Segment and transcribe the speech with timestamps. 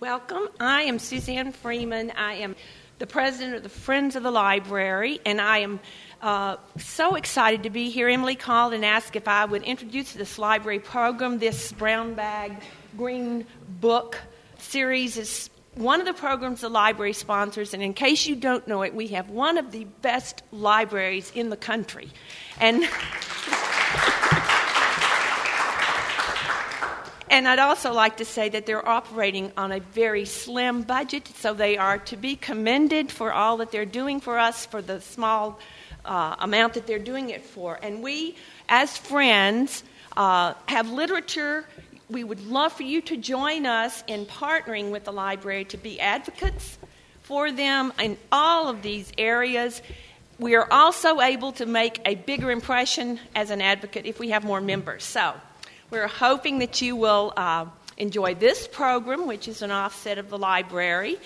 [0.00, 0.46] Welcome.
[0.60, 2.12] I am Suzanne Freeman.
[2.12, 2.54] I am
[3.00, 5.80] the president of the Friends of the Library, and I am
[6.22, 8.08] uh, so excited to be here.
[8.08, 11.40] Emily called and asked if I would introduce this library program.
[11.40, 12.62] This brown bag,
[12.96, 13.44] green
[13.80, 14.16] book
[14.58, 18.82] series is one of the programs the library sponsors, and in case you don't know
[18.82, 22.08] it, we have one of the best libraries in the country.
[22.60, 22.84] And
[27.30, 31.52] And I'd also like to say that they're operating on a very slim budget, so
[31.52, 35.58] they are to be commended for all that they're doing for us, for the small
[36.04, 37.78] uh, amount that they're doing it for.
[37.82, 38.36] And we,
[38.68, 39.84] as friends,
[40.16, 41.66] uh, have literature.
[42.08, 46.00] We would love for you to join us in partnering with the library to be
[46.00, 46.78] advocates
[47.22, 49.82] for them in all of these areas.
[50.38, 54.44] We are also able to make a bigger impression as an advocate if we have
[54.44, 55.04] more members.
[55.04, 55.34] So,
[55.90, 57.66] we're hoping that you will uh,
[57.96, 61.16] enjoy this program, which is an offset of the library.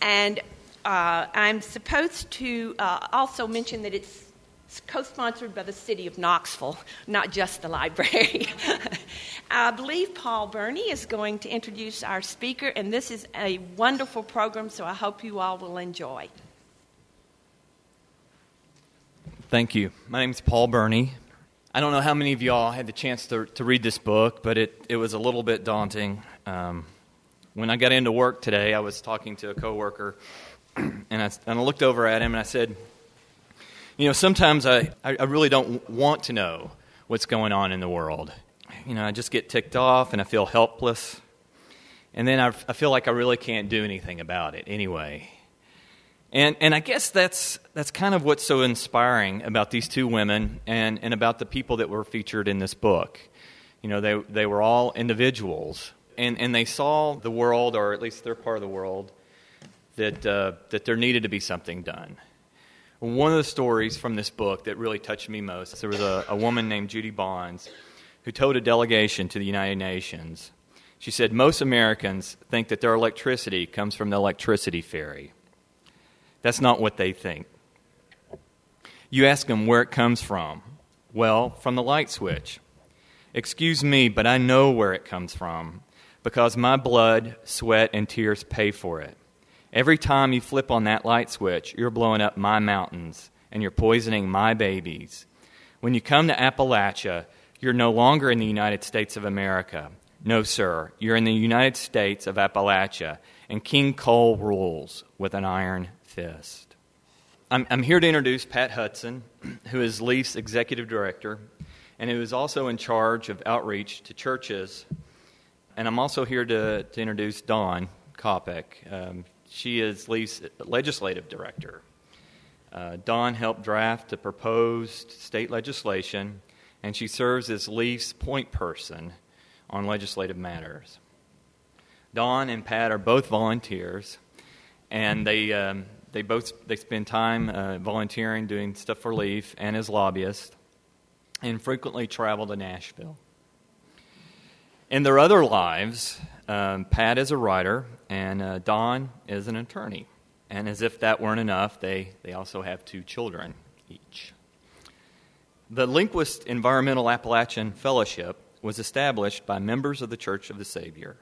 [0.00, 0.40] And
[0.84, 4.24] uh, I'm supposed to uh, also mention that it's
[4.86, 8.48] co sponsored by the city of Knoxville, not just the library.
[9.50, 14.22] I believe Paul Burney is going to introduce our speaker, and this is a wonderful
[14.22, 16.28] program, so I hope you all will enjoy.
[19.48, 19.92] Thank you.
[20.08, 21.12] My name is Paul Burney.
[21.76, 24.44] I don't know how many of y'all had the chance to, to read this book,
[24.44, 26.22] but it, it was a little bit daunting.
[26.46, 26.86] Um,
[27.54, 30.14] when I got into work today, I was talking to a coworker,
[30.76, 32.76] and I, and I looked over at him and I said,
[33.96, 36.70] You know, sometimes I, I really don't want to know
[37.08, 38.32] what's going on in the world.
[38.86, 41.20] You know, I just get ticked off and I feel helpless.
[42.14, 45.28] And then I, I feel like I really can't do anything about it anyway.
[46.34, 50.60] And, and I guess that's, that's kind of what's so inspiring about these two women
[50.66, 53.20] and, and about the people that were featured in this book.
[53.82, 58.02] You know, they, they were all individuals, and, and they saw the world, or at
[58.02, 59.12] least their part of the world,
[59.94, 62.16] that, uh, that there needed to be something done.
[62.98, 66.24] One of the stories from this book that really touched me most there was a,
[66.28, 67.70] a woman named Judy Bonds
[68.24, 70.50] who told a delegation to the United Nations.
[70.98, 75.32] She said, Most Americans think that their electricity comes from the electricity fairy.
[76.44, 77.46] That's not what they think.
[79.08, 80.62] You ask them where it comes from.
[81.14, 82.60] Well, from the light switch.
[83.32, 85.80] Excuse me, but I know where it comes from
[86.22, 89.16] because my blood, sweat, and tears pay for it.
[89.72, 93.70] Every time you flip on that light switch, you're blowing up my mountains and you're
[93.70, 95.24] poisoning my babies.
[95.80, 97.24] When you come to Appalachia,
[97.58, 99.90] you're no longer in the United States of America.
[100.22, 100.92] No, sir.
[100.98, 103.16] You're in the United States of Appalachia,
[103.48, 106.76] and King Coal rules with an iron fist.
[107.50, 109.24] I'm, I'm here to introduce Pat Hudson,
[109.72, 111.40] who is Leaf's executive director
[111.98, 114.86] and who is also in charge of outreach to churches.
[115.76, 118.64] And I'm also here to, to introduce Dawn Kopic.
[118.92, 121.82] Um, she is Leaf's legislative director.
[122.72, 126.42] Uh, Dawn helped draft the proposed state legislation,
[126.84, 129.12] and she serves as Leaf's point person
[129.68, 131.00] on legislative matters.
[132.14, 134.18] Dawn and Pat are both volunteers,
[134.90, 139.76] and they um, they both they spend time uh, volunteering, doing stuff for Leaf and
[139.76, 140.54] as lobbyists,
[141.42, 143.18] and frequently travel to Nashville.
[144.90, 150.06] In their other lives, um, Pat is a writer and uh, Dawn is an attorney.
[150.48, 153.54] And as if that weren't enough, they, they also have two children
[153.88, 154.32] each.
[155.68, 161.16] The Lindquist Environmental Appalachian Fellowship was established by members of the Church of the Savior.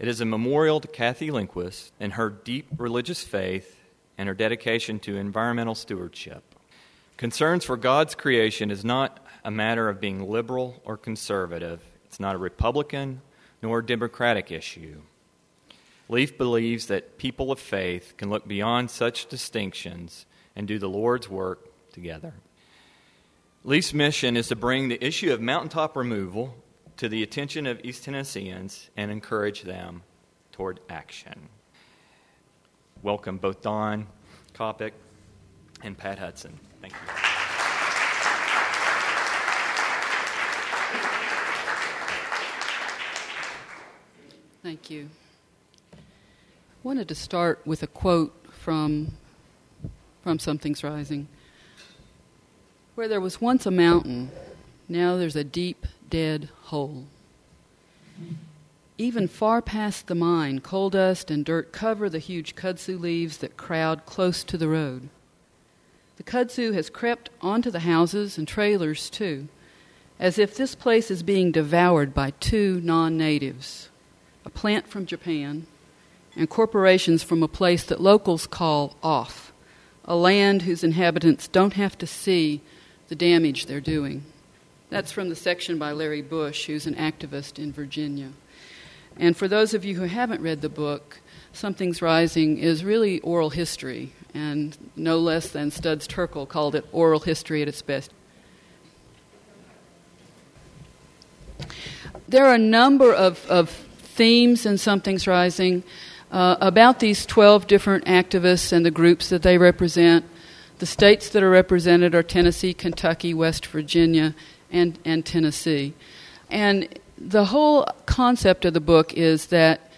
[0.00, 3.78] It is a memorial to Kathy Lindquist and her deep religious faith
[4.18, 6.42] and her dedication to environmental stewardship.
[7.16, 12.34] Concerns for God's creation is not a matter of being liberal or conservative, it's not
[12.34, 13.22] a Republican
[13.62, 15.00] nor a Democratic issue.
[16.08, 21.28] Leaf believes that people of faith can look beyond such distinctions and do the Lord's
[21.28, 22.34] work together.
[23.64, 26.56] Leaf's mission is to bring the issue of mountaintop removal
[26.96, 30.02] to the attention of East Tennesseans and encourage them
[30.50, 31.48] toward action
[33.02, 34.06] welcome both Dawn
[34.54, 34.92] Kopic
[35.82, 36.58] and Pat Hudson.
[36.80, 36.98] Thank you.
[44.62, 45.08] Thank you.
[45.92, 45.98] I
[46.84, 49.12] wanted to start with a quote from,
[50.22, 51.26] from Something's Rising.
[52.94, 54.30] Where there was once a mountain,
[54.88, 57.06] now there's a deep, dead hole.
[59.02, 63.56] Even far past the mine, coal dust and dirt cover the huge kudzu leaves that
[63.56, 65.08] crowd close to the road.
[66.18, 69.48] The kudzu has crept onto the houses and trailers, too,
[70.20, 73.88] as if this place is being devoured by two non natives
[74.44, 75.66] a plant from Japan
[76.36, 79.52] and corporations from a place that locals call off,
[80.04, 82.60] a land whose inhabitants don't have to see
[83.08, 84.24] the damage they're doing.
[84.90, 88.30] That's from the section by Larry Bush, who's an activist in Virginia.
[89.18, 91.20] And for those of you who haven't read the book,
[91.52, 97.20] Something's Rising is really oral history, and no less than Studs Terkel called it oral
[97.20, 98.10] history at its best.
[102.26, 105.82] There are a number of, of themes in Something's Rising
[106.30, 110.24] uh, about these 12 different activists and the groups that they represent.
[110.78, 114.34] The states that are represented are Tennessee, Kentucky, West Virginia,
[114.70, 115.92] and, and Tennessee.
[116.50, 119.92] And the whole concept of the book is that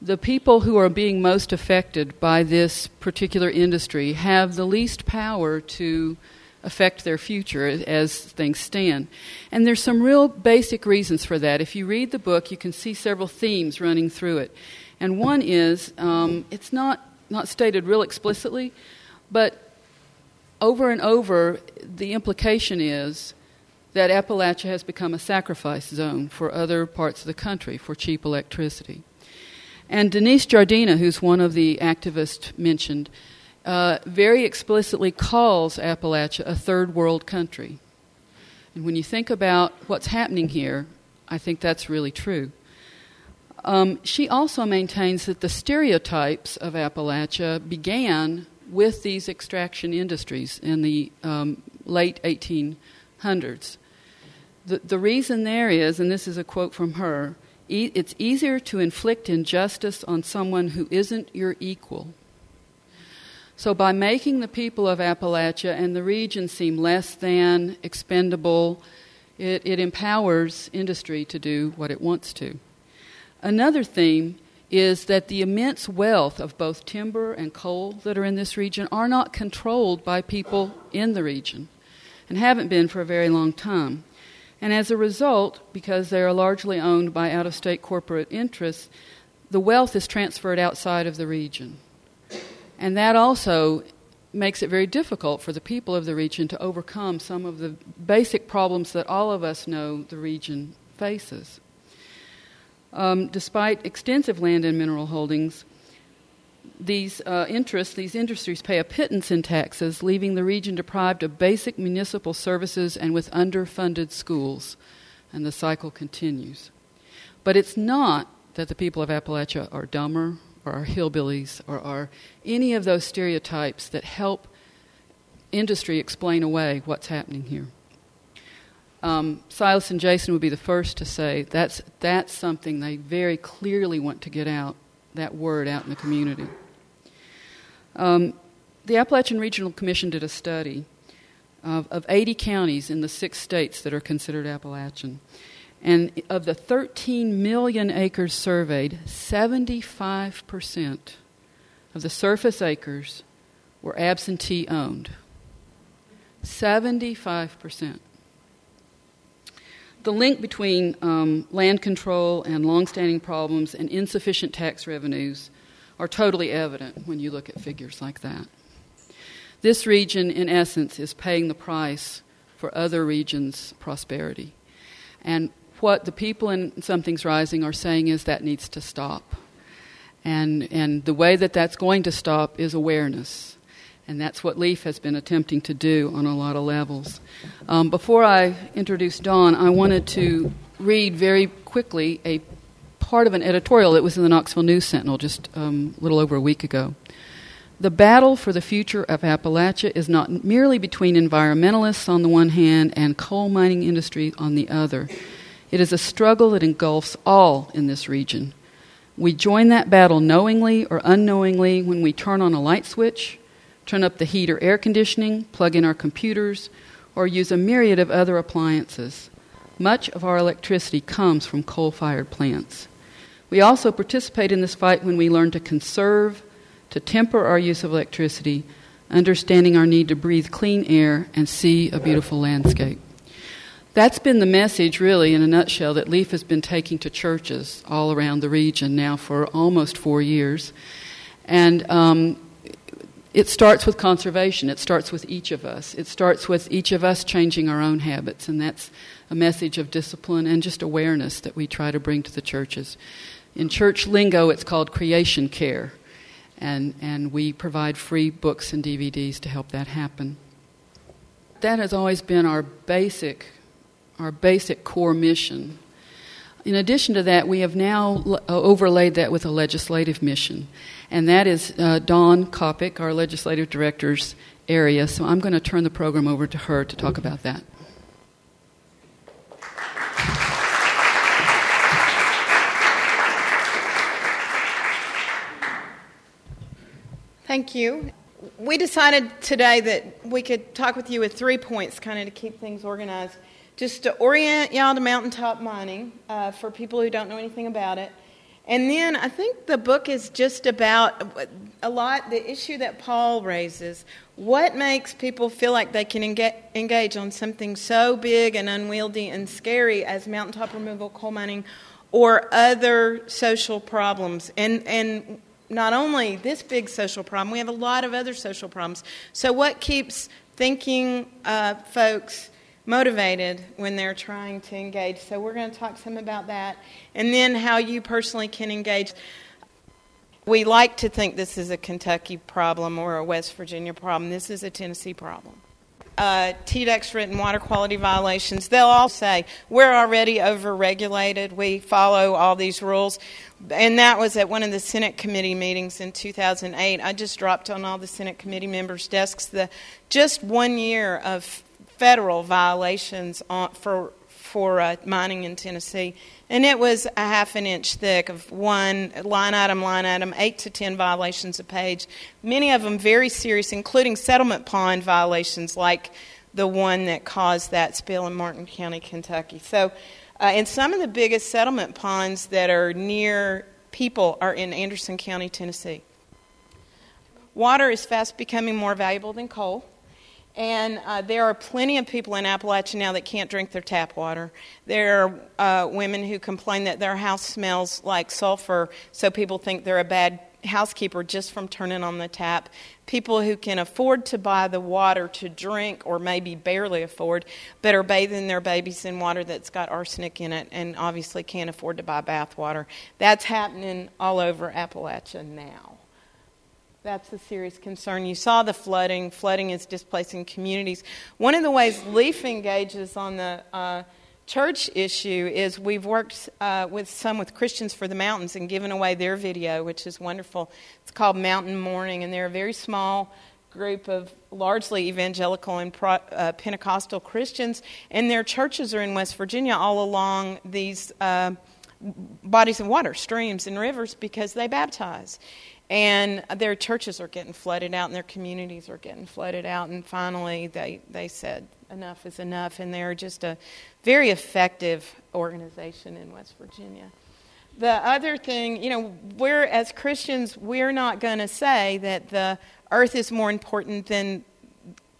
[0.00, 5.60] the people who are being most affected by this particular industry have the least power
[5.60, 6.16] to
[6.62, 9.08] affect their future as things stand.
[9.52, 11.60] And there's some real basic reasons for that.
[11.60, 14.54] If you read the book, you can see several themes running through it.
[14.98, 18.72] And one is um, it's not, not stated real explicitly,
[19.30, 19.70] but
[20.60, 23.34] over and over, the implication is
[23.92, 28.24] that Appalachia has become a sacrifice zone for other parts of the country for cheap
[28.24, 29.02] electricity.
[29.88, 33.10] And Denise Giardina, who's one of the activists mentioned,
[33.64, 37.78] uh, very explicitly calls Appalachia a third world country.
[38.74, 40.86] And when you think about what's happening here,
[41.28, 42.52] I think that's really true.
[43.64, 50.82] Um, she also maintains that the stereotypes of Appalachia began with these extraction industries in
[50.82, 52.76] the um, late 1800s.
[54.66, 57.36] The, the reason there is, and this is a quote from her
[57.70, 62.08] e- it's easier to inflict injustice on someone who isn't your equal.
[63.56, 68.82] So, by making the people of Appalachia and the region seem less than expendable,
[69.38, 72.58] it, it empowers industry to do what it wants to.
[73.42, 74.38] Another theme
[74.70, 78.88] is that the immense wealth of both timber and coal that are in this region
[78.92, 81.68] are not controlled by people in the region
[82.30, 84.04] and haven't been for a very long time.
[84.62, 88.88] And as a result, because they are largely owned by out of state corporate interests,
[89.50, 91.78] the wealth is transferred outside of the region.
[92.78, 93.82] And that also
[94.32, 97.70] makes it very difficult for the people of the region to overcome some of the
[98.06, 101.60] basic problems that all of us know the region faces.
[102.92, 105.64] Um, despite extensive land and mineral holdings,
[106.80, 111.38] these uh, interests, these industries pay a pittance in taxes, leaving the region deprived of
[111.38, 114.76] basic municipal services and with underfunded schools.
[115.32, 116.70] And the cycle continues.
[117.44, 122.10] But it's not that the people of Appalachia are dumber or are hillbillies or are
[122.44, 124.48] any of those stereotypes that help
[125.52, 127.68] industry explain away what's happening here.
[129.02, 133.36] Um, Silas and Jason would be the first to say that's, that's something they very
[133.36, 134.76] clearly want to get out,
[135.14, 136.46] that word out in the community.
[137.96, 138.34] Um,
[138.84, 140.84] the Appalachian Regional Commission did a study
[141.62, 145.20] of, of 80 counties in the six states that are considered Appalachian.
[145.82, 150.98] And of the 13 million acres surveyed, 75%
[151.94, 153.22] of the surface acres
[153.82, 155.10] were absentee owned.
[156.44, 157.98] 75%.
[160.02, 165.50] The link between um, land control and longstanding problems and insufficient tax revenues
[166.00, 168.48] are totally evident when you look at figures like that.
[169.60, 172.22] This region, in essence, is paying the price
[172.56, 174.54] for other regions' prosperity.
[175.22, 179.36] And what the people in Something's Rising are saying is that needs to stop.
[180.24, 183.58] And, and the way that that's going to stop is awareness.
[184.08, 187.20] And that's what LEAF has been attempting to do on a lot of levels.
[187.68, 192.40] Um, before I introduce Dawn, I wanted to read very quickly a
[193.10, 196.20] part of an editorial that was in the Knoxville News Sentinel just um, a little
[196.20, 196.94] over a week ago.
[197.80, 202.50] The battle for the future of Appalachia is not merely between environmentalists on the one
[202.50, 205.08] hand and coal mining industry on the other.
[205.72, 208.54] It is a struggle that engulfs all in this region.
[209.18, 213.40] We join that battle knowingly or unknowingly when we turn on a light switch,
[213.86, 216.70] turn up the heat or air conditioning, plug in our computers,
[217.16, 219.30] or use a myriad of other appliances.
[219.80, 222.86] Much of our electricity comes from coal fired plants.
[223.50, 226.42] We also participate in this fight when we learn to conserve,
[226.90, 228.64] to temper our use of electricity,
[229.10, 233.00] understanding our need to breathe clean air and see a beautiful landscape.
[233.92, 237.82] That's been the message, really, in a nutshell, that LEAF has been taking to churches
[237.88, 240.72] all around the region now for almost four years.
[241.44, 242.36] And um,
[243.34, 244.70] it starts with conservation.
[244.70, 245.94] It starts with each of us.
[245.94, 248.92] It starts with each of us changing our own habits, and that's
[249.28, 252.96] a message of discipline and just awareness that we try to bring to the churches.
[253.54, 255.92] In church lingo, it's called creation care.
[256.58, 260.36] And, and we provide free books and DVDs to help that happen.
[261.60, 263.46] That has always been our basic,
[264.18, 265.78] our basic core mission.
[266.64, 270.68] In addition to that, we have now uh, overlaid that with a legislative mission,
[271.10, 274.34] and that is uh, Dawn Kopic, our legislative director's
[274.68, 275.08] area.
[275.08, 277.64] So I'm going to turn the program over to her to talk about that.
[287.50, 288.12] Thank you.
[288.58, 292.30] We decided today that we could talk with you with three points, kind of to
[292.30, 293.34] keep things organized.
[293.74, 297.98] Just to orient y'all to mountaintop mining uh, for people who don't know anything about
[297.98, 298.12] it.
[298.68, 301.26] And then I think the book is just about
[301.82, 304.04] a lot the issue that Paul raises.
[304.36, 309.48] What makes people feel like they can engage on something so big and unwieldy and
[309.48, 311.64] scary as mountaintop removal, coal mining,
[312.12, 314.52] or other social problems?
[314.56, 318.68] And, and not only this big social problem, we have a lot of other social
[318.68, 319.04] problems.
[319.32, 322.50] So, what keeps thinking uh, folks
[322.84, 325.18] motivated when they're trying to engage?
[325.20, 326.76] So, we're going to talk some about that,
[327.14, 329.14] and then how you personally can engage.
[330.46, 334.30] We like to think this is a Kentucky problem or a West Virginia problem.
[334.30, 335.60] This is a Tennessee problem
[336.20, 341.52] uh, TDEC's written water quality violations, they'll all say, We're already overregulated.
[341.52, 343.18] We follow all these rules.
[343.70, 347.00] And that was at one of the Senate committee meetings in 2008.
[347.00, 349.70] I just dropped on all the Senate committee members' desks the
[350.10, 351.62] just one year of
[351.96, 354.12] federal violations on, for,
[354.50, 356.14] for uh, mining in Tennessee
[356.50, 360.58] and it was a half an inch thick of one line item, line item, eight
[360.58, 362.08] to ten violations a page.
[362.42, 366.10] Many of them very serious, including settlement pond violations like
[366.52, 369.60] the one that caused that spill in Martin County, Kentucky.
[369.60, 369.92] So,
[370.40, 375.16] uh, and some of the biggest settlement ponds that are near people are in Anderson
[375.16, 376.02] County, Tennessee.
[377.54, 379.84] Water is fast becoming more valuable than coal.
[380.56, 384.16] And uh, there are plenty of people in Appalachia now that can't drink their tap
[384.16, 384.52] water.
[384.86, 385.24] There
[385.58, 390.00] are uh, women who complain that their house smells like sulfur, so people think they're
[390.00, 392.68] a bad housekeeper just from turning on the tap.
[393.06, 397.44] People who can afford to buy the water to drink, or maybe barely afford,
[397.80, 401.70] but are bathing their babies in water that's got arsenic in it and obviously can't
[401.70, 402.86] afford to buy bath water.
[403.18, 405.99] That's happening all over Appalachia now.
[407.02, 408.26] That's a serious concern.
[408.26, 409.30] You saw the flooding.
[409.30, 411.02] Flooding is displacing communities.
[411.38, 414.02] One of the ways LEAF engages on the uh,
[414.44, 418.90] church issue is we've worked uh, with some with Christians for the Mountains and given
[418.90, 420.70] away their video, which is wonderful.
[421.00, 423.34] It's called Mountain Mourning, and they're a very small
[423.70, 429.36] group of largely evangelical and pro, uh, Pentecostal Christians, and their churches are in West
[429.36, 431.52] Virginia all along these uh,
[432.42, 435.38] bodies of water, streams, and rivers because they baptize
[435.90, 439.88] and their churches are getting flooded out and their communities are getting flooded out.
[439.88, 442.78] And finally they, they said enough is enough.
[442.78, 443.58] And they're just a
[444.04, 447.10] very effective organization in west virginia.
[447.78, 452.58] The other thing you know we're as christians we're not going to say that the
[452.90, 454.44] earth is more important than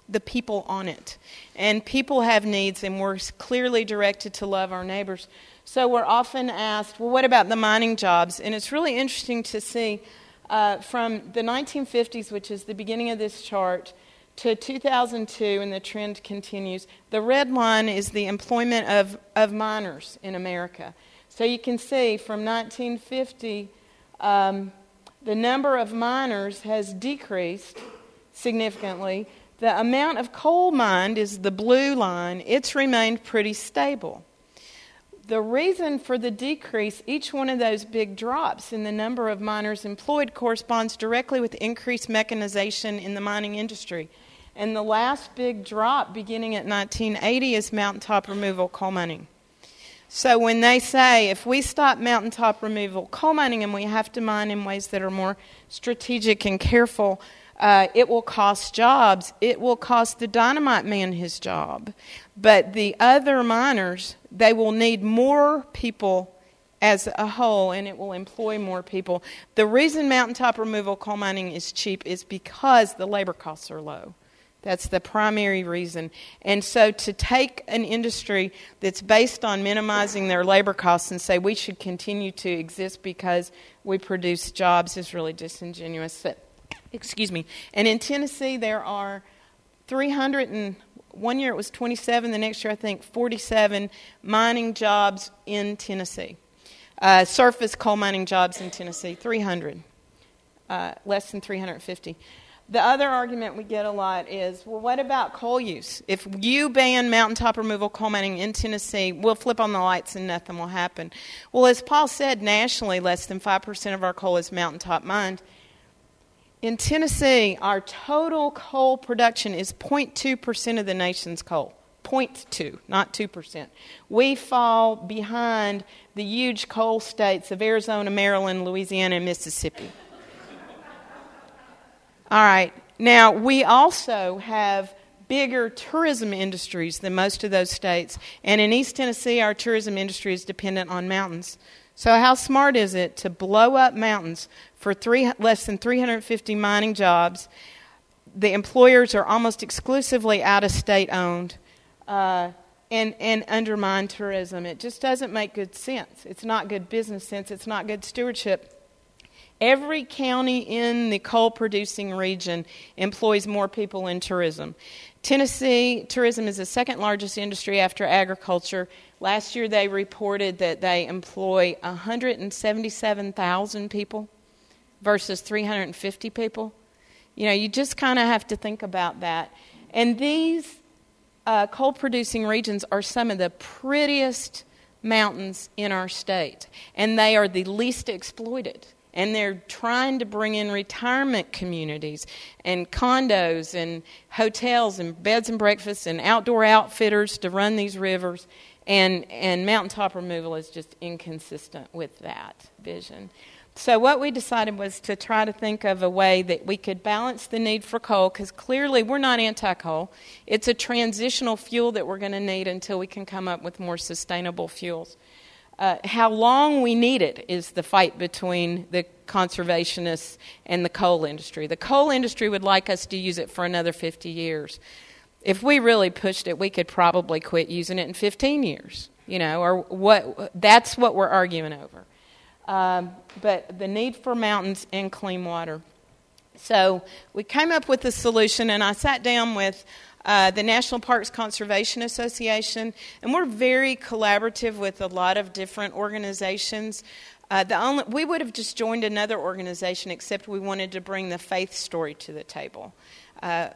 [0.08, 1.18] the people on it.
[1.54, 5.28] And people have needs and we're clearly directed to love our neighbors.
[5.64, 8.38] So we're often asked well what about the mining jobs?
[8.38, 10.00] And it's really interesting to see
[10.50, 13.94] uh, from the 1950s, which is the beginning of this chart,
[14.36, 16.86] to 2002, and the trend continues.
[17.10, 20.94] The red line is the employment of, of miners in America.
[21.28, 23.68] So you can see from 1950,
[24.18, 24.72] um,
[25.22, 27.78] the number of miners has decreased
[28.32, 29.26] significantly.
[29.58, 34.24] The amount of coal mined is the blue line, it's remained pretty stable
[35.30, 39.40] the reason for the decrease, each one of those big drops in the number of
[39.40, 44.10] miners employed corresponds directly with increased mechanization in the mining industry.
[44.56, 49.28] And the last big drop beginning at 1980 is mountaintop removal coal mining.
[50.08, 54.20] So when they say if we stop mountaintop removal coal mining and we have to
[54.20, 55.36] mine in ways that are more
[55.68, 57.20] strategic and careful,
[57.60, 59.32] uh, it will cost jobs.
[59.40, 61.92] It will cost the dynamite man his job.
[62.36, 66.34] But the other miners, they will need more people
[66.82, 69.22] as a whole and it will employ more people.
[69.54, 74.14] The reason mountaintop removal coal mining is cheap is because the labor costs are low.
[74.62, 76.10] That's the primary reason.
[76.42, 81.38] And so to take an industry that's based on minimizing their labor costs and say
[81.38, 83.52] we should continue to exist because
[83.84, 86.24] we produce jobs is really disingenuous.
[86.92, 87.46] Excuse me.
[87.72, 89.22] And in Tennessee, there are
[89.86, 90.76] 300 and
[91.12, 93.90] one year it was 27, the next year I think 47
[94.22, 96.36] mining jobs in Tennessee.
[97.00, 99.82] Uh, surface coal mining jobs in Tennessee, 300,
[100.68, 102.16] uh, less than 350.
[102.68, 106.02] The other argument we get a lot is well, what about coal use?
[106.06, 110.28] If you ban mountaintop removal coal mining in Tennessee, we'll flip on the lights and
[110.28, 111.10] nothing will happen.
[111.50, 115.42] Well, as Paul said, nationally, less than 5% of our coal is mountaintop mined.
[116.62, 121.74] In Tennessee, our total coal production is 0.2% of the nation's coal.
[122.04, 123.66] 0.2, not 2%.
[124.08, 129.90] We fall behind the huge coal states of Arizona, Maryland, Louisiana, and Mississippi.
[132.30, 132.72] All right.
[132.98, 134.94] Now, we also have
[135.28, 138.18] bigger tourism industries than most of those states.
[138.44, 141.56] And in East Tennessee, our tourism industry is dependent on mountains.
[142.00, 146.94] So, how smart is it to blow up mountains for three, less than 350 mining
[146.94, 147.46] jobs?
[148.34, 151.58] The employers are almost exclusively out of state owned.
[152.08, 152.52] Uh,
[152.90, 154.64] and, and undermine tourism.
[154.64, 156.24] It just doesn't make good sense.
[156.24, 157.50] It's not good business sense.
[157.50, 158.80] It's not good stewardship.
[159.60, 162.64] Every county in the coal producing region
[162.96, 164.74] employs more people in tourism.
[165.22, 168.88] Tennessee tourism is the second largest industry after agriculture.
[169.20, 174.28] Last year they reported that they employ 177,000 people
[175.02, 176.72] versus 350 people.
[177.34, 179.52] You know, you just kind of have to think about that.
[179.90, 180.78] And these
[181.46, 184.64] uh, coal producing regions are some of the prettiest
[185.02, 190.54] mountains in our state, and they are the least exploited and they're trying to bring
[190.54, 192.26] in retirement communities
[192.64, 198.46] and condos and hotels and beds and breakfasts and outdoor outfitters to run these rivers
[198.86, 203.30] and and mountaintop removal is just inconsistent with that vision
[203.76, 207.02] so what we decided was to try to think of a way that we could
[207.02, 210.10] balance the need for coal because clearly we're not anti-coal
[210.46, 213.78] it's a transitional fuel that we're going to need until we can come up with
[213.78, 215.16] more sustainable fuels
[215.80, 221.24] uh, how long we need it is the fight between the conservationists and the coal
[221.24, 221.66] industry.
[221.66, 224.78] The coal industry would like us to use it for another 50 years.
[225.42, 229.38] If we really pushed it, we could probably quit using it in 15 years, you
[229.38, 232.04] know, or what, that's what we're arguing over.
[232.68, 235.80] Um, but the need for mountains and clean water.
[236.56, 239.84] So we came up with a solution, and I sat down with
[240.24, 245.94] uh, the National Parks Conservation Association, and we're very collaborative with a lot of different
[245.94, 247.02] organizations.
[247.50, 251.30] Uh, the only, we would have just joined another organization, except we wanted to bring
[251.30, 252.94] the faith story to the table.
[253.42, 253.70] Uh,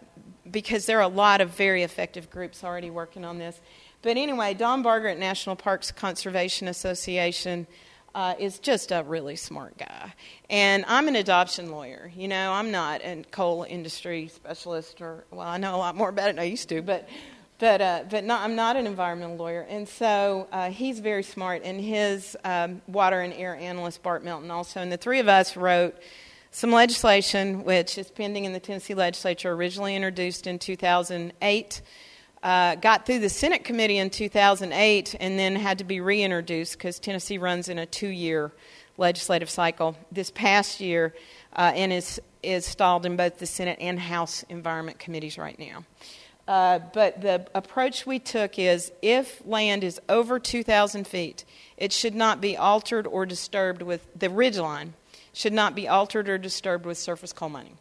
[0.51, 3.61] because there are a lot of very effective groups already working on this.
[4.03, 7.67] But anyway, Don Barger at National Parks Conservation Association
[8.15, 10.13] uh, is just a really smart guy.
[10.51, 12.13] And I'm an adoption lawyer.
[12.15, 16.11] You know, I'm not a coal industry specialist, or, well, I know a lot more
[16.11, 17.09] about it than I used to, but.
[17.61, 19.65] But, uh, but not, I'm not an environmental lawyer.
[19.71, 21.63] And so uh, he's very smart.
[21.65, 24.81] And his um, water and air analyst, Bart Melton, also.
[24.81, 25.97] And the three of us wrote
[26.55, 31.83] some legislation which is pending in the Tennessee legislature, originally introduced in 2008
[32.45, 37.01] uh, got through the Senate committee in 2008 and then had to be reintroduced because
[37.01, 38.53] Tennessee runs in a two year
[38.97, 41.13] legislative cycle this past year
[41.57, 45.85] uh, and is, is stalled in both the Senate and House Environment Committees right now.
[46.47, 51.45] Uh, but the approach we took is if land is over 2,000 feet,
[51.77, 54.93] it should not be altered or disturbed with the ridge line,
[55.35, 57.77] should not be altered or disturbed with surface coal mining.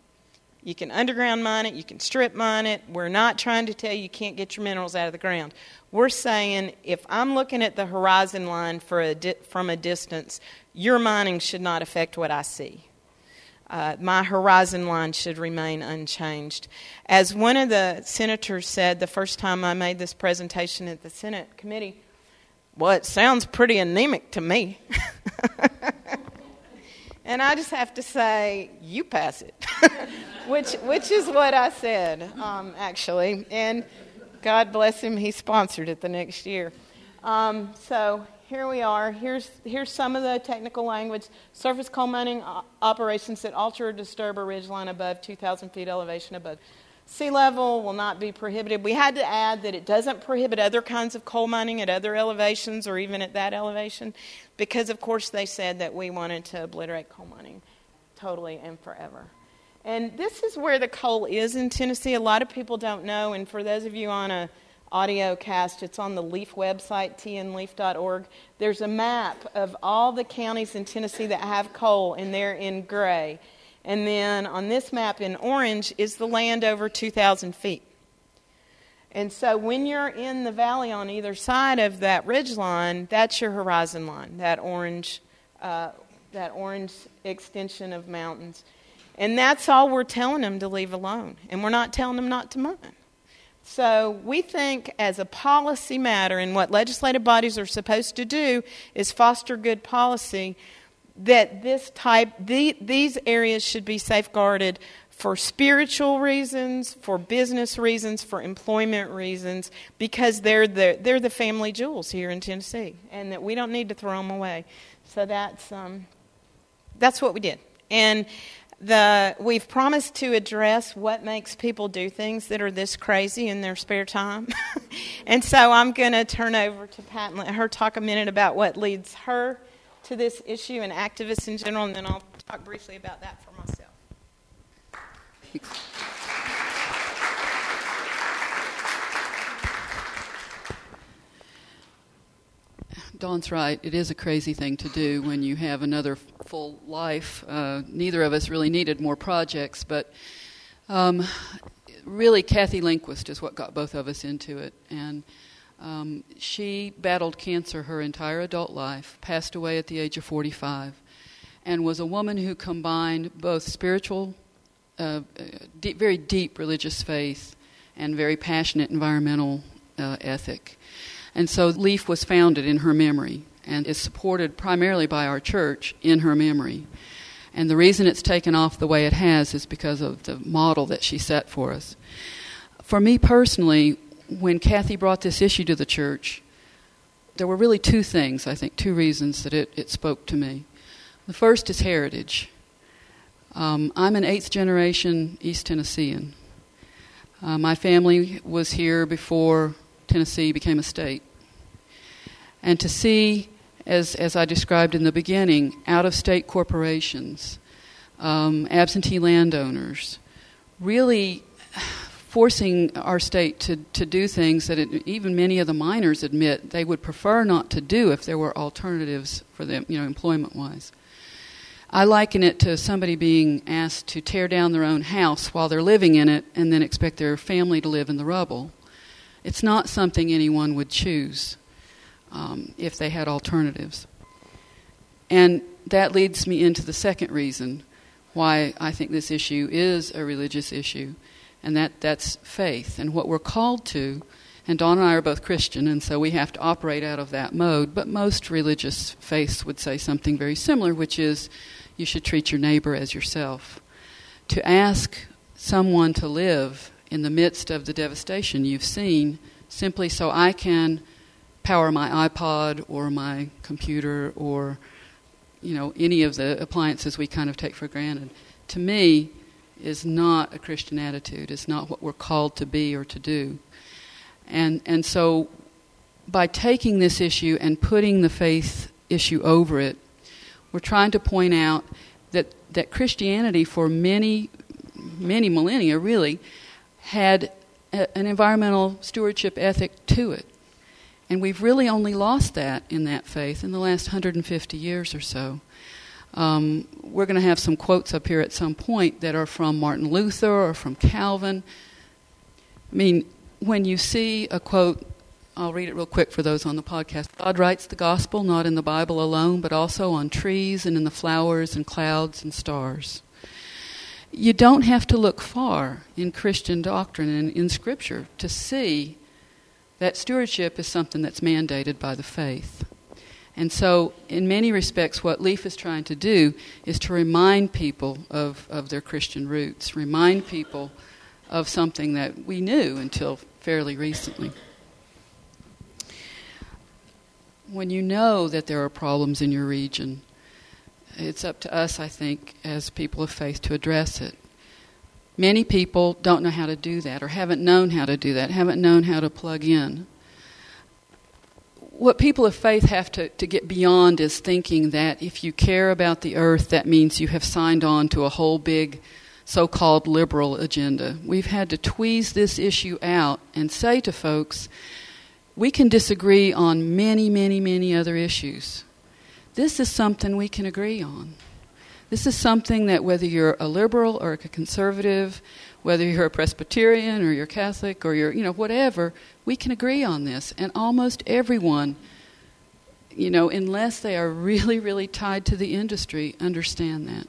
[0.64, 2.82] You can underground mine it, you can strip mine it.
[2.90, 5.54] We're not trying to tell you you can't get your minerals out of the ground.
[5.92, 10.40] We're saying if I'm looking at the horizon line a di- from a distance,
[10.74, 12.86] your mining should not affect what I see.
[13.70, 16.68] Uh, my horizon line should remain unchanged.
[17.08, 21.10] As one of the senators said the first time I made this presentation at the
[21.10, 22.00] Senate committee,
[22.78, 24.80] well, it sounds pretty anemic to me.
[27.26, 29.54] and I just have to say, you pass it.
[30.48, 33.46] which which is what I said, um, actually.
[33.50, 33.86] And
[34.42, 36.74] God bless him, he sponsored it the next year.
[37.24, 39.12] Um, so here we are.
[39.12, 41.28] Here's here's some of the technical language.
[41.54, 42.44] Surface coal mining
[42.82, 46.58] operations that alter or disturb a ridgeline above 2,000 feet elevation above
[47.06, 48.84] sea level will not be prohibited.
[48.84, 52.16] We had to add that it doesn't prohibit other kinds of coal mining at other
[52.16, 54.14] elevations or even at that elevation,
[54.58, 57.62] because of course they said that we wanted to obliterate coal mining
[58.16, 59.26] totally and forever.
[59.86, 62.14] And this is where the coal is in Tennessee.
[62.14, 64.50] A lot of people don't know, and for those of you on a
[64.94, 68.26] audio cast, it's on the Leaf website, tnleaf.org.
[68.60, 72.84] There's a map of all the counties in Tennessee that have coal, and they're in
[72.84, 73.40] gray.
[73.84, 77.82] And then on this map in orange is the land over 2,000 feet.
[79.14, 83.40] And so when you're in the valley on either side of that ridge line, that's
[83.42, 85.22] your horizon line, that orange
[85.62, 85.92] uh,
[86.34, 86.92] that orange
[87.24, 88.64] extension of mountains.
[89.18, 91.38] And that's all we're telling them to leave alone.
[91.50, 92.78] And we're not telling them not to mine.
[93.64, 98.62] So we think, as a policy matter, and what legislative bodies are supposed to do
[98.94, 100.58] is foster good policy,
[101.16, 104.80] that this type, the, these areas should be safeguarded
[105.16, 111.72] for spiritual reasons, for business reasons, for employment reasons, because they're the, they're the family
[111.72, 114.66] jewels here in Tennessee, and that we don't need to throw them away.
[115.06, 116.08] So that's, um,
[117.00, 117.60] that's what we did.
[117.90, 118.26] And
[118.82, 123.62] the, we've promised to address what makes people do things that are this crazy in
[123.62, 124.48] their spare time.
[125.28, 128.28] and so I'm going to turn over to Pat and let her talk a minute
[128.28, 129.60] about what leads her
[130.06, 133.52] to this issue and activists in general, and then I'll talk briefly about that for
[133.52, 133.93] myself.
[143.20, 143.80] Dawn's right.
[143.84, 147.46] It is a crazy thing to do when you have another full life.
[147.48, 150.12] Uh, neither of us really needed more projects, but
[150.90, 151.26] um,
[152.04, 154.74] really, Kathy Lindquist is what got both of us into it.
[154.90, 155.24] And
[155.80, 160.94] um, she battled cancer her entire adult life, passed away at the age of 45,
[161.66, 164.34] and was a woman who combined both spiritual,
[165.00, 165.22] uh,
[165.80, 167.56] deep, very deep religious faith
[167.96, 169.64] and very passionate environmental
[169.98, 170.78] uh, ethic.
[171.36, 175.96] And so Leaf was founded in her memory and is supported primarily by our church
[176.02, 176.86] in her memory.
[177.54, 180.86] And the reason it's taken off the way it has is because of the model
[180.88, 181.96] that she set for us.
[182.82, 186.42] For me personally, when Kathy brought this issue to the church,
[187.38, 190.66] there were really two things, I think, two reasons that it, it spoke to me.
[191.28, 192.50] The first is heritage.
[193.56, 196.34] Um, I'm an eighth generation East Tennessean.
[197.40, 199.76] Uh, my family was here before
[200.08, 201.22] Tennessee became a state.
[202.64, 203.50] And to see,
[203.86, 207.60] as, as I described in the beginning, out of state corporations,
[208.18, 210.18] um, absentee landowners,
[210.80, 211.44] really
[212.28, 216.72] forcing our state to, to do things that it, even many of the miners admit
[216.72, 220.56] they would prefer not to do if there were alternatives for them, you know, employment
[220.56, 220.92] wise.
[221.96, 225.84] I liken it to somebody being asked to tear down their own house while they're
[225.84, 228.72] living in it and then expect their family to live in the rubble.
[229.44, 231.56] It's not something anyone would choose
[232.32, 234.08] um, if they had alternatives.
[235.30, 237.84] And that leads me into the second reason
[238.34, 241.14] why I think this issue is a religious issue
[241.62, 244.24] and that, that's faith and what we're called to.
[244.68, 247.32] And Dawn and I are both Christian, and so we have to operate out of
[247.32, 247.94] that mode.
[247.94, 251.50] But most religious faiths would say something very similar, which is
[251.98, 253.82] you should treat your neighbor as yourself.
[254.50, 255.18] To ask
[255.56, 261.02] someone to live in the midst of the devastation you've seen simply so I can
[261.64, 264.78] power my iPod or my computer or
[265.62, 268.30] you know any of the appliances we kind of take for granted
[268.68, 269.30] to me
[269.82, 271.52] is not a Christian attitude.
[271.52, 273.60] It's not what we're called to be or to do.
[274.48, 275.50] And, and so,
[276.28, 279.98] by taking this issue and putting the faith issue over it,
[280.72, 281.84] we're trying to point out
[282.32, 284.50] that, that Christianity, for many,
[284.96, 286.40] many millennia really,
[287.02, 287.52] had
[287.92, 290.46] a, an environmental stewardship ethic to it.
[291.30, 295.22] And we've really only lost that in that faith in the last 150 years or
[295.22, 295.62] so.
[296.34, 299.80] Um, we're going to have some quotes up here at some point that are from
[299.80, 301.64] Martin Luther or from Calvin.
[302.92, 303.26] I mean,
[303.64, 305.06] when you see a quote,
[305.56, 307.28] I'll read it real quick for those on the podcast.
[307.38, 311.06] God writes the gospel not in the Bible alone, but also on trees and in
[311.06, 313.22] the flowers and clouds and stars.
[314.32, 319.18] You don't have to look far in Christian doctrine and in Scripture to see
[320.00, 322.84] that stewardship is something that's mandated by the faith.
[323.56, 328.18] And so, in many respects, what Leaf is trying to do is to remind people
[328.32, 330.92] of, of their Christian roots, remind people
[331.52, 334.52] of something that we knew until fairly recently.
[337.72, 340.22] When you know that there are problems in your region,
[341.16, 344.38] it's up to us, I think, as people of faith, to address it.
[345.38, 348.52] Many people don't know how to do that, or haven't known how to do that,
[348.52, 350.06] haven't known how to plug in
[351.94, 355.92] what people of faith have to, to get beyond is thinking that if you care
[355.92, 359.00] about the earth, that means you have signed on to a whole big
[359.46, 361.18] so called liberal agenda.
[361.26, 364.70] We've had to tweeze this issue out and say to folks,
[365.56, 368.84] we can disagree on many, many, many other issues.
[369.56, 371.36] This is something we can agree on.
[372.10, 375.42] This is something that whether you're a liberal or a conservative,
[375.82, 379.14] whether you're a Presbyterian or you're Catholic or you're, you know, whatever,
[379.46, 380.54] we can agree on this.
[380.58, 381.96] And almost everyone
[383.16, 387.28] you know, unless they are really, really tied to the industry, understand that.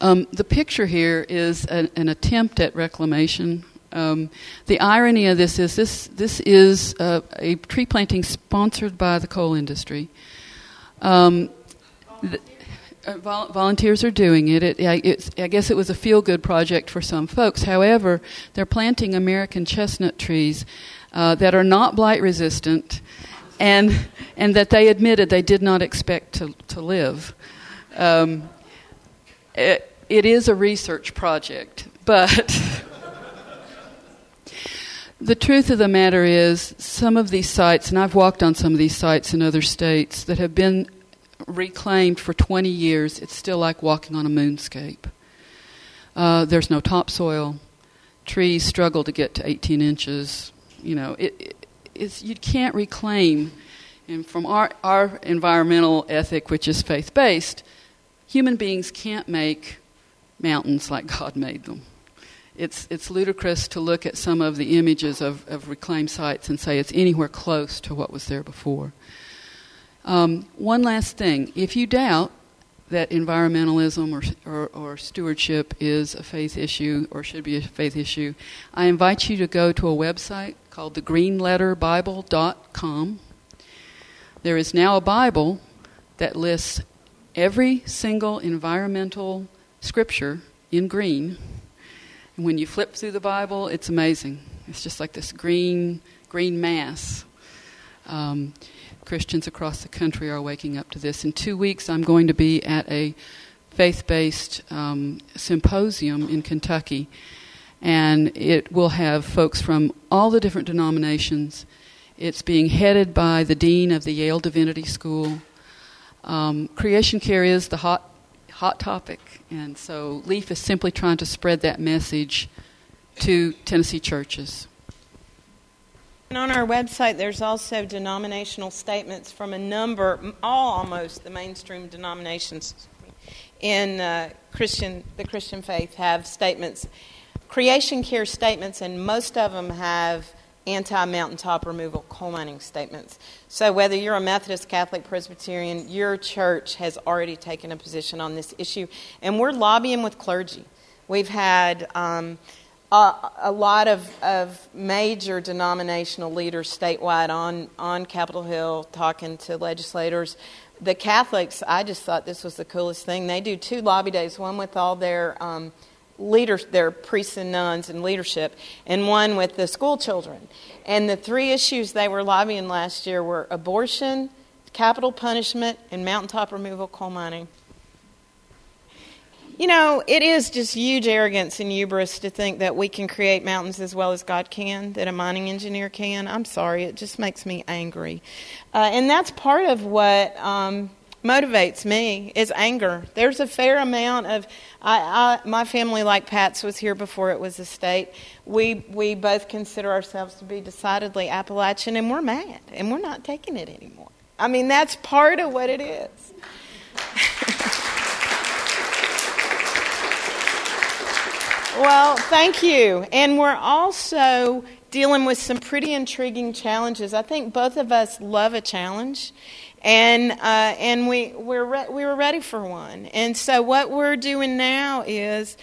[0.00, 3.64] Um, the picture here is an, an attempt at reclamation.
[3.92, 4.30] Um,
[4.66, 9.54] the irony of this is this this is a tree planting sponsored by the coal
[9.54, 10.08] industry.
[11.00, 11.50] Um,
[12.22, 12.40] the,
[13.06, 14.62] uh, vol- volunteers are doing it.
[14.62, 14.80] it
[15.38, 17.64] I guess it was a feel good project for some folks.
[17.64, 18.20] However,
[18.54, 20.64] they're planting American chestnut trees
[21.12, 23.00] uh, that are not blight resistant
[23.60, 27.34] and, and that they admitted they did not expect to, to live.
[27.96, 28.48] Um,
[29.54, 32.28] it, it is a research project, but
[35.20, 38.72] the truth of the matter is, some of these sites, and I've walked on some
[38.72, 40.88] of these sites in other states that have been
[41.46, 45.10] reclaimed for 20 years, it's still like walking on a moonscape.
[46.16, 47.56] Uh, there's no topsoil.
[48.24, 50.52] Trees struggle to get to 18 inches.
[50.82, 51.56] You know, it,
[51.94, 53.52] it you can't reclaim.
[54.06, 57.62] And from our, our environmental ethic, which is faith based,
[58.34, 59.78] human beings can't make
[60.40, 61.82] mountains like God made them.
[62.56, 66.58] It's, it's ludicrous to look at some of the images of, of reclaimed sites and
[66.58, 68.92] say it's anywhere close to what was there before.
[70.04, 72.32] Um, one last thing if you doubt
[72.90, 77.96] that environmentalism or, or, or, stewardship is a faith issue or should be a faith
[77.96, 78.34] issue,
[78.74, 83.20] I invite you to go to a website called thegreenletterbible.com.
[84.42, 85.60] There is now a Bible
[86.18, 86.82] that lists
[87.34, 89.46] every single environmental
[89.80, 91.36] scripture in green.
[92.36, 94.40] And when you flip through the Bible, it's amazing.
[94.66, 97.24] It's just like this green, green mass.
[98.06, 98.54] Um,
[99.04, 101.24] Christians across the country are waking up to this.
[101.24, 103.14] In two weeks, I'm going to be at a
[103.70, 107.08] faith based um, symposium in Kentucky,
[107.82, 111.66] and it will have folks from all the different denominations.
[112.16, 115.42] It's being headed by the dean of the Yale Divinity School.
[116.24, 118.10] Um, creation care is the hot
[118.50, 122.48] hot topic, and so Leaf is simply trying to spread that message
[123.20, 124.66] to Tennessee churches.
[126.30, 131.88] And on our website, there's also denominational statements from a number, all almost the mainstream
[131.88, 132.74] denominations
[133.60, 136.86] in uh, Christian, the Christian faith have statements,
[137.48, 140.26] creation care statements, and most of them have
[140.66, 143.18] anti mountaintop removal coal mining statements.
[143.48, 148.34] So, whether you're a Methodist, Catholic, Presbyterian, your church has already taken a position on
[148.34, 148.86] this issue.
[149.22, 150.64] And we're lobbying with clergy.
[151.06, 152.38] We've had um,
[152.90, 159.56] a, a, lot of, of major denominational leaders statewide on, on Capitol Hill talking to
[159.56, 160.36] legislators.
[160.80, 163.26] The Catholics, I just thought this was the coolest thing.
[163.26, 165.72] They do two lobby days, one with all their um,
[166.18, 168.54] leaders, their priests and nuns and leadership,
[168.86, 170.48] and one with the school children.
[170.86, 174.30] And the three issues they were lobbying last year were abortion,
[174.72, 177.48] capital punishment, and mountaintop removal coal mining.
[179.56, 183.44] You know, it is just huge arrogance and hubris to think that we can create
[183.44, 186.26] mountains as well as God can, that a mining engineer can.
[186.26, 188.20] I'm sorry, it just makes me angry.
[188.72, 190.90] Uh, and that's part of what um,
[191.24, 193.04] motivates me is anger.
[193.14, 194.46] There's a fair amount of
[194.80, 198.10] I, I, my family, like Pat's, was here before it was a state.
[198.44, 203.24] We we both consider ourselves to be decidedly Appalachian, and we're mad, and we're not
[203.24, 204.10] taking it anymore.
[204.38, 206.34] I mean, that's part of what it is.
[211.76, 213.04] Well, thank you.
[213.12, 217.12] And we're also dealing with some pretty intriguing challenges.
[217.12, 219.32] I think both of us love a challenge,
[219.84, 223.06] and uh, and we we're re- we were ready for one.
[223.06, 225.56] And so what we're doing now is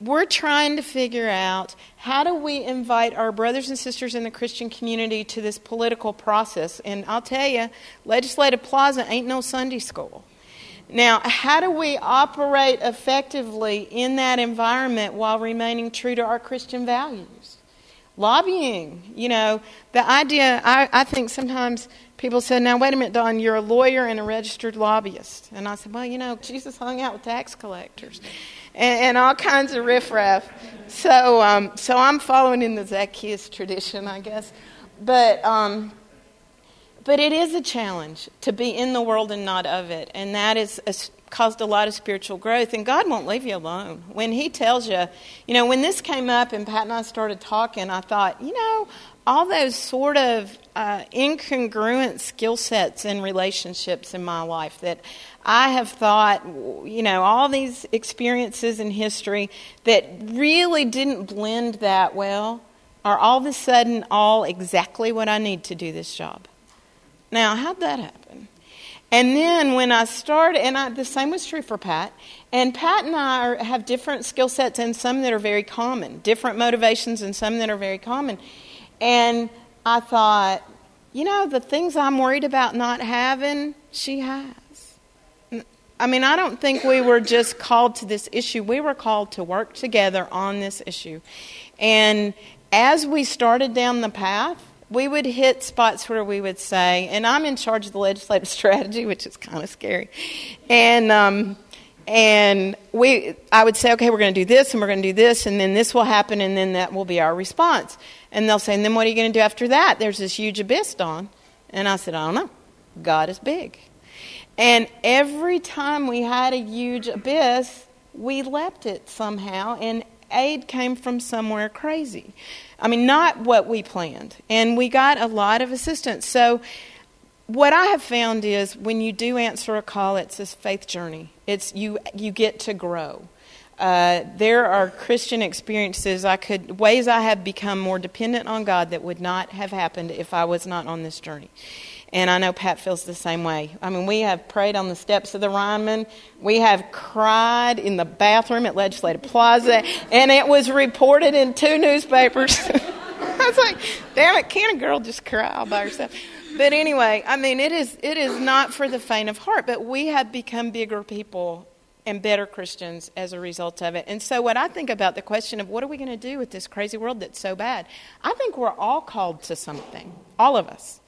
[0.00, 4.30] we're trying to figure out how do we invite our brothers and sisters in the
[4.30, 6.80] Christian community to this political process.
[6.80, 7.68] And I'll tell you,
[8.04, 10.24] Legislative Plaza ain't no Sunday school.
[10.88, 16.84] Now, how do we operate effectively in that environment while remaining true to our Christian
[16.86, 17.56] values?
[18.16, 19.60] Lobbying, you know,
[19.92, 21.88] the idea, I, I think sometimes
[22.24, 25.50] people said, now, wait a minute, Dawn, you're a lawyer and a registered lobbyist.
[25.52, 28.18] And I said, well, you know, Jesus hung out with tax collectors
[28.74, 30.50] and, and all kinds of riffraff.
[30.86, 34.54] So, um, so I'm following in the Zacchaeus tradition, I guess.
[35.02, 35.92] But, um,
[37.04, 40.10] but it is a challenge to be in the world and not of it.
[40.14, 42.72] And that has caused a lot of spiritual growth.
[42.72, 44.02] And God won't leave you alone.
[44.10, 45.08] When He tells you,
[45.46, 48.54] you know, when this came up and Pat and I started talking, I thought, you
[48.54, 48.88] know,
[49.26, 55.00] all those sort of uh, incongruent skill sets and relationships in my life that
[55.44, 59.50] I have thought, you know, all these experiences in history
[59.84, 62.62] that really didn't blend that well
[63.04, 66.46] are all of a sudden all exactly what I need to do this job.
[67.30, 68.48] Now, how'd that happen?
[69.10, 72.12] And then when I started, and I, the same was true for Pat,
[72.52, 76.18] and Pat and I are, have different skill sets and some that are very common,
[76.20, 78.38] different motivations and some that are very common.
[79.00, 79.50] And
[79.84, 80.62] I thought,
[81.12, 84.54] you know, the things I'm worried about not having, she has.
[85.98, 88.62] I mean, I don't think we were just called to this issue.
[88.62, 91.20] We were called to work together on this issue.
[91.78, 92.34] And
[92.72, 97.26] as we started down the path, we would hit spots where we would say, and
[97.26, 100.10] I'm in charge of the legislative strategy, which is kind of scary.
[100.68, 101.56] And, um,
[102.06, 105.08] and we, I would say, okay, we're going to do this, and we're going to
[105.08, 107.96] do this, and then this will happen, and then that will be our response.
[108.34, 110.00] And they'll say, and then what are you going to do after that?
[110.00, 111.30] There's this huge abyss, Dawn.
[111.70, 112.50] And I said, I don't know.
[113.00, 113.78] God is big.
[114.58, 120.96] And every time we had a huge abyss, we leapt it somehow, and aid came
[120.96, 122.34] from somewhere crazy.
[122.78, 124.36] I mean, not what we planned.
[124.50, 126.26] And we got a lot of assistance.
[126.26, 126.60] So,
[127.46, 131.30] what I have found is when you do answer a call, it's a faith journey.
[131.46, 133.28] It's you you get to grow.
[133.78, 138.90] Uh, there are Christian experiences I could ways I have become more dependent on God
[138.90, 141.50] that would not have happened if I was not on this journey.
[142.12, 143.76] And I know Pat feels the same way.
[143.82, 146.06] I mean, we have prayed on the steps of the Ryman.
[146.40, 149.82] We have cried in the bathroom at Legislative Plaza,
[150.12, 152.56] and it was reported in two newspapers.
[152.70, 153.78] I was like,
[154.14, 156.12] damn it, can a girl just cry all by herself?
[156.56, 159.84] But anyway, I mean, it is, it is not for the faint of heart, but
[159.84, 161.66] we have become bigger people
[162.06, 164.04] and better Christians as a result of it.
[164.06, 166.38] And so, what I think about the question of what are we going to do
[166.38, 167.86] with this crazy world that's so bad,
[168.22, 171.00] I think we're all called to something, all of us.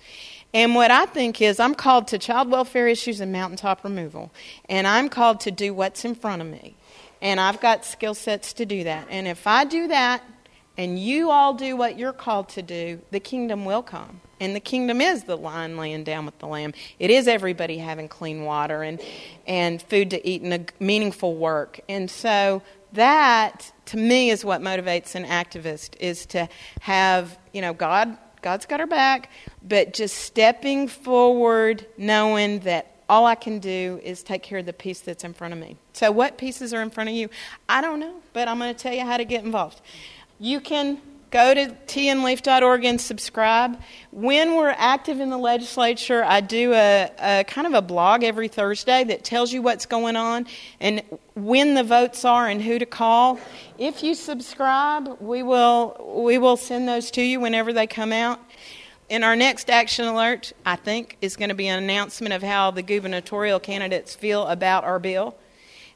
[0.54, 4.32] And what I think is, I'm called to child welfare issues and mountaintop removal.
[4.68, 6.76] And I'm called to do what's in front of me.
[7.20, 9.06] And I've got skill sets to do that.
[9.10, 10.22] And if I do that,
[10.76, 14.20] and you all do what you're called to do, the kingdom will come.
[14.38, 16.74] And the kingdom is the lion laying down with the lamb.
[16.98, 19.00] It is everybody having clean water and,
[19.46, 21.80] and food to eat and a meaningful work.
[21.88, 22.62] And so
[22.92, 26.48] that, to me, is what motivates an activist, is to
[26.80, 29.30] have, you know, God God's got our back,
[29.66, 34.72] but just stepping forward, knowing that all I can do is take care of the
[34.72, 35.76] piece that's in front of me.
[35.94, 37.28] So, what pieces are in front of you?
[37.68, 39.80] I don't know, but I'm going to tell you how to get involved.
[40.38, 43.80] You can go to tnleaf.org and subscribe.
[44.10, 48.48] When we're active in the legislature, I do a, a, kind of a blog every
[48.48, 50.46] Thursday that tells you what's going on
[50.80, 51.02] and
[51.34, 53.40] when the votes are and who to call.
[53.78, 58.40] If you subscribe, we will we will send those to you whenever they come out.
[59.08, 62.72] In our next action alert, I think, is going to be an announcement of how
[62.72, 65.36] the gubernatorial candidates feel about our bill,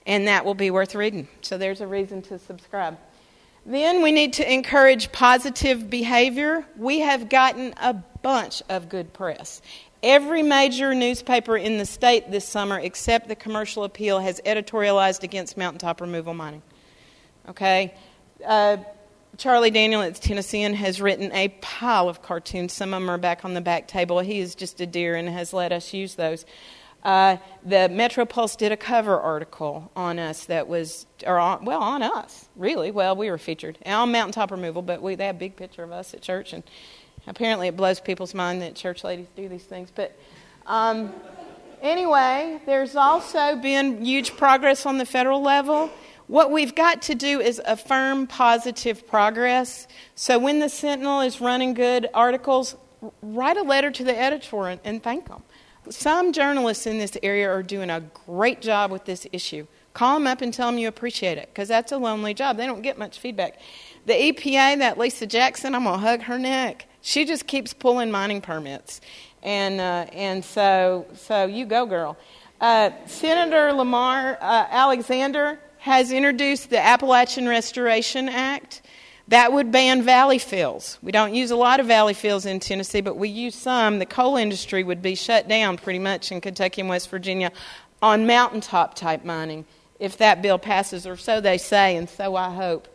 [0.06, 1.26] and that will be worth reading.
[1.40, 2.98] So there's a reason to subscribe.
[3.66, 6.66] Then we need to encourage positive behavior.
[6.76, 9.60] We have gotten a bunch of good press.
[10.02, 15.58] Every major newspaper in the state this summer, except the Commercial Appeal, has editorialized against
[15.58, 16.62] mountaintop removal mining.
[17.48, 17.92] Okay?
[18.46, 18.78] Uh,
[19.36, 22.72] Charlie Daniel at Tennessean has written a pile of cartoons.
[22.72, 24.20] Some of them are back on the back table.
[24.20, 26.44] He is just a dear and has let us use those.
[27.02, 31.80] Uh, the Metro Pulse did a cover article on us that was, or on, well,
[31.80, 32.90] on us, really.
[32.90, 35.92] Well, we were featured on mountaintop removal, but we, they had a big picture of
[35.92, 36.62] us at church, and
[37.26, 39.90] apparently it blows people's mind that church ladies do these things.
[39.94, 40.18] But
[40.66, 41.12] um,
[41.80, 45.90] anyway, there's also been huge progress on the federal level.
[46.26, 49.88] What we've got to do is affirm positive progress.
[50.14, 52.76] So when the Sentinel is running good articles,
[53.22, 55.42] write a letter to the editor and, and thank them
[55.90, 59.66] some journalists in this area are doing a great job with this issue.
[59.92, 62.56] Call them up and tell them you appreciate it because that's a lonely job.
[62.56, 63.60] They don't get much feedback.
[64.06, 66.86] The EPA, that Lisa Jackson, I'm going to hug her neck.
[67.02, 69.00] She just keeps pulling mining permits.
[69.42, 72.16] And, uh, and so, so you go, girl.
[72.60, 78.82] Uh, Senator Lamar uh, Alexander has introduced the Appalachian Restoration Act.
[79.30, 80.98] That would ban valley fills.
[81.02, 84.00] We don't use a lot of valley fills in Tennessee, but we use some.
[84.00, 87.52] The coal industry would be shut down pretty much in Kentucky and West Virginia
[88.02, 89.64] on mountaintop type mining
[90.00, 92.88] if that bill passes, or so they say, and so I hope.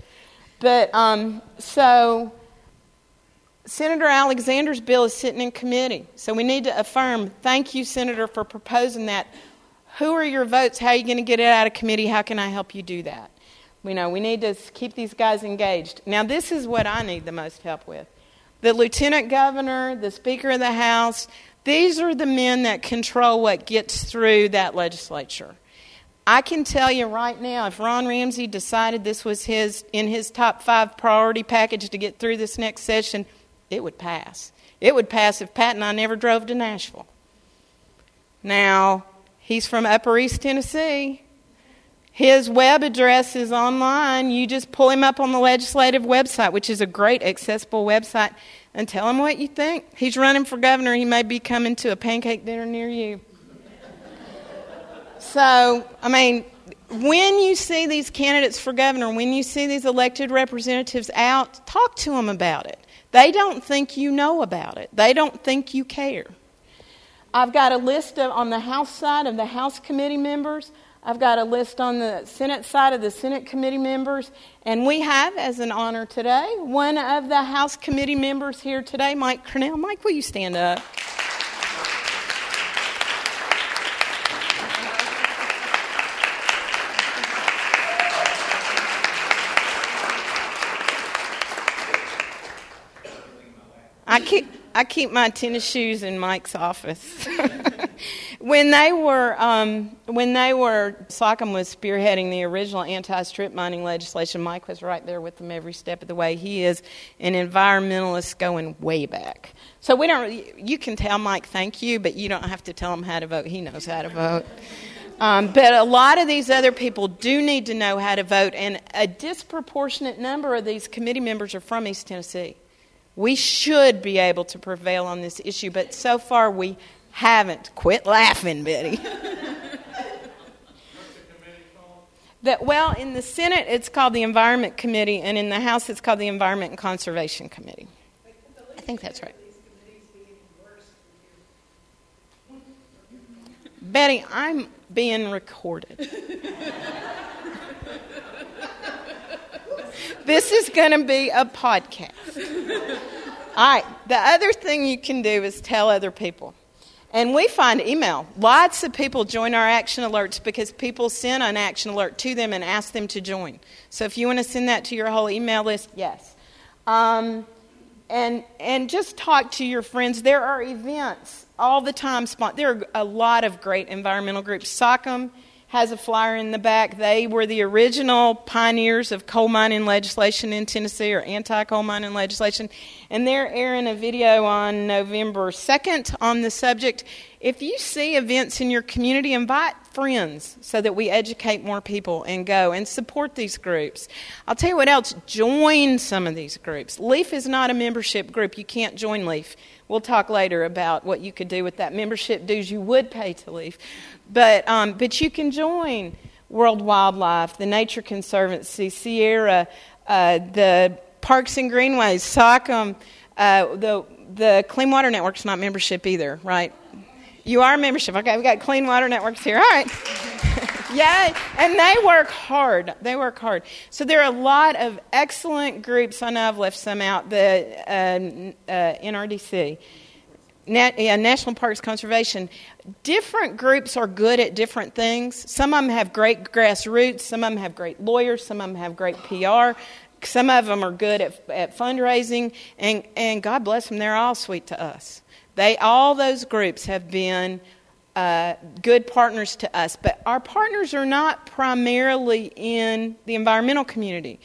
[0.59, 2.33] But um, so
[3.63, 6.05] Senator Alexander's bill is sitting in committee.
[6.17, 9.27] So we need to affirm thank you, Senator, for proposing that.
[9.99, 10.79] Who are your votes?
[10.79, 12.07] How are you going to get it out of committee?
[12.07, 13.31] How can I help you do that?
[13.85, 16.01] You know, we need to keep these guys engaged.
[16.07, 18.07] Now, this is what I need the most help with.
[18.61, 21.27] The lieutenant governor, the speaker of the House,
[21.65, 25.55] these are the men that control what gets through that legislature.
[26.25, 30.31] I can tell you right now, if Ron Ramsey decided this was his in his
[30.31, 33.27] top five priority package to get through this next session,
[33.69, 34.51] it would pass.
[34.81, 37.05] It would pass if Pat and I never drove to Nashville.
[38.41, 39.05] Now,
[39.37, 41.24] he's from Upper East Tennessee.
[42.15, 44.31] His web address is online.
[44.31, 48.33] You just pull him up on the legislative website, which is a great accessible website,
[48.73, 49.97] and tell him what you think.
[49.97, 50.95] He's running for governor.
[50.95, 53.19] He may be coming to a pancake dinner near you.
[55.19, 56.45] so, I mean,
[56.89, 61.97] when you see these candidates for governor, when you see these elected representatives out, talk
[61.97, 62.79] to them about it.
[63.11, 66.27] They don't think you know about it, they don't think you care.
[67.33, 70.71] I've got a list of, on the House side of the House committee members.
[71.07, 74.31] I've got a list on the Senate side of the Senate committee members.
[74.63, 79.13] And we have, as an honor today, one of the House committee members here today,
[79.13, 79.77] Mike Kernell.
[79.77, 80.79] Mike, will you stand up?
[94.07, 97.27] I keep I keep my tennis shoes in Mike's office.
[98.45, 104.39] when they were um, when they were SOCM was spearheading the original anti-strip mining legislation.
[104.39, 106.35] Mike was right there with them every step of the way.
[106.35, 106.83] He is
[107.19, 109.55] an environmentalist going way back.
[109.81, 110.59] So we don't.
[110.59, 113.25] You can tell Mike thank you, but you don't have to tell him how to
[113.25, 113.47] vote.
[113.47, 114.45] He knows how to vote.
[115.19, 118.53] Um, but a lot of these other people do need to know how to vote,
[118.53, 122.57] and a disproportionate number of these committee members are from East Tennessee.
[123.15, 126.77] We should be able to prevail on this issue, but so far we
[127.15, 127.73] haven't.
[127.75, 128.97] Quit laughing, Betty.
[132.43, 136.01] that well, in the Senate it's called the Environment Committee, and in the House it's
[136.01, 137.87] called the Environment and Conservation Committee.
[138.77, 139.33] I think that's right.
[143.81, 145.97] Betty, I'm being recorded.
[150.25, 152.11] this is going to be a podcast.
[153.55, 156.53] All right, the other thing you can do is tell other people.
[157.15, 158.27] And we find email.
[158.37, 162.51] Lots of people join our action alerts because people send an action alert to them
[162.51, 163.61] and ask them to join.
[163.89, 166.35] So if you want to send that to your whole email list, yes.
[166.85, 167.47] Um,
[168.09, 170.23] and and just talk to your friends.
[170.23, 172.27] There are events all the time.
[172.57, 174.69] There are a lot of great environmental groups.
[174.69, 175.29] SOCM
[175.75, 176.95] has a flyer in the back.
[176.95, 182.13] They were the original pioneers of coal mining legislation in Tennessee or anti coal mining
[182.13, 182.69] legislation.
[183.09, 187.03] And they're airing a video on November 2nd on the subject.
[187.41, 192.23] If you see events in your community, invite friends so that we educate more people
[192.25, 194.09] and go and support these groups.
[194.45, 196.99] I'll tell you what else join some of these groups.
[196.99, 198.57] LEAF is not a membership group.
[198.57, 199.55] You can't join LEAF.
[199.87, 203.33] We'll talk later about what you could do with that membership dues you would pay
[203.33, 203.77] to LEAF.
[204.31, 206.17] But, um, but you can join
[206.49, 209.67] World Wildlife, the Nature Conservancy, Sierra,
[210.07, 212.95] uh, the Parks and Greenways, SOCM,
[213.37, 216.73] uh, the, the Clean Water Network's not membership either, right?
[217.45, 218.15] You are membership.
[218.15, 219.57] Okay, we've got Clean Water Networks here.
[219.57, 219.87] All right.
[220.93, 221.33] Yay.
[221.59, 222.95] and they work hard.
[223.01, 223.63] They work hard.
[223.91, 226.21] So there are a lot of excellent groups.
[226.21, 227.29] I know I've left some out.
[227.29, 229.77] The uh, uh, NRDC
[230.67, 232.49] Nat, yeah, National Parks Conservation,
[233.03, 235.49] different groups are good at different things.
[235.49, 238.75] Some of them have great grassroots, some of them have great lawyers, some of them
[238.75, 239.79] have great PR,
[240.23, 244.33] some of them are good at, at fundraising, and, and God bless them, they're all
[244.33, 245.21] sweet to us.
[245.55, 247.59] They, all those groups have been
[248.15, 254.39] uh, good partners to us, but our partners are not primarily in the environmental community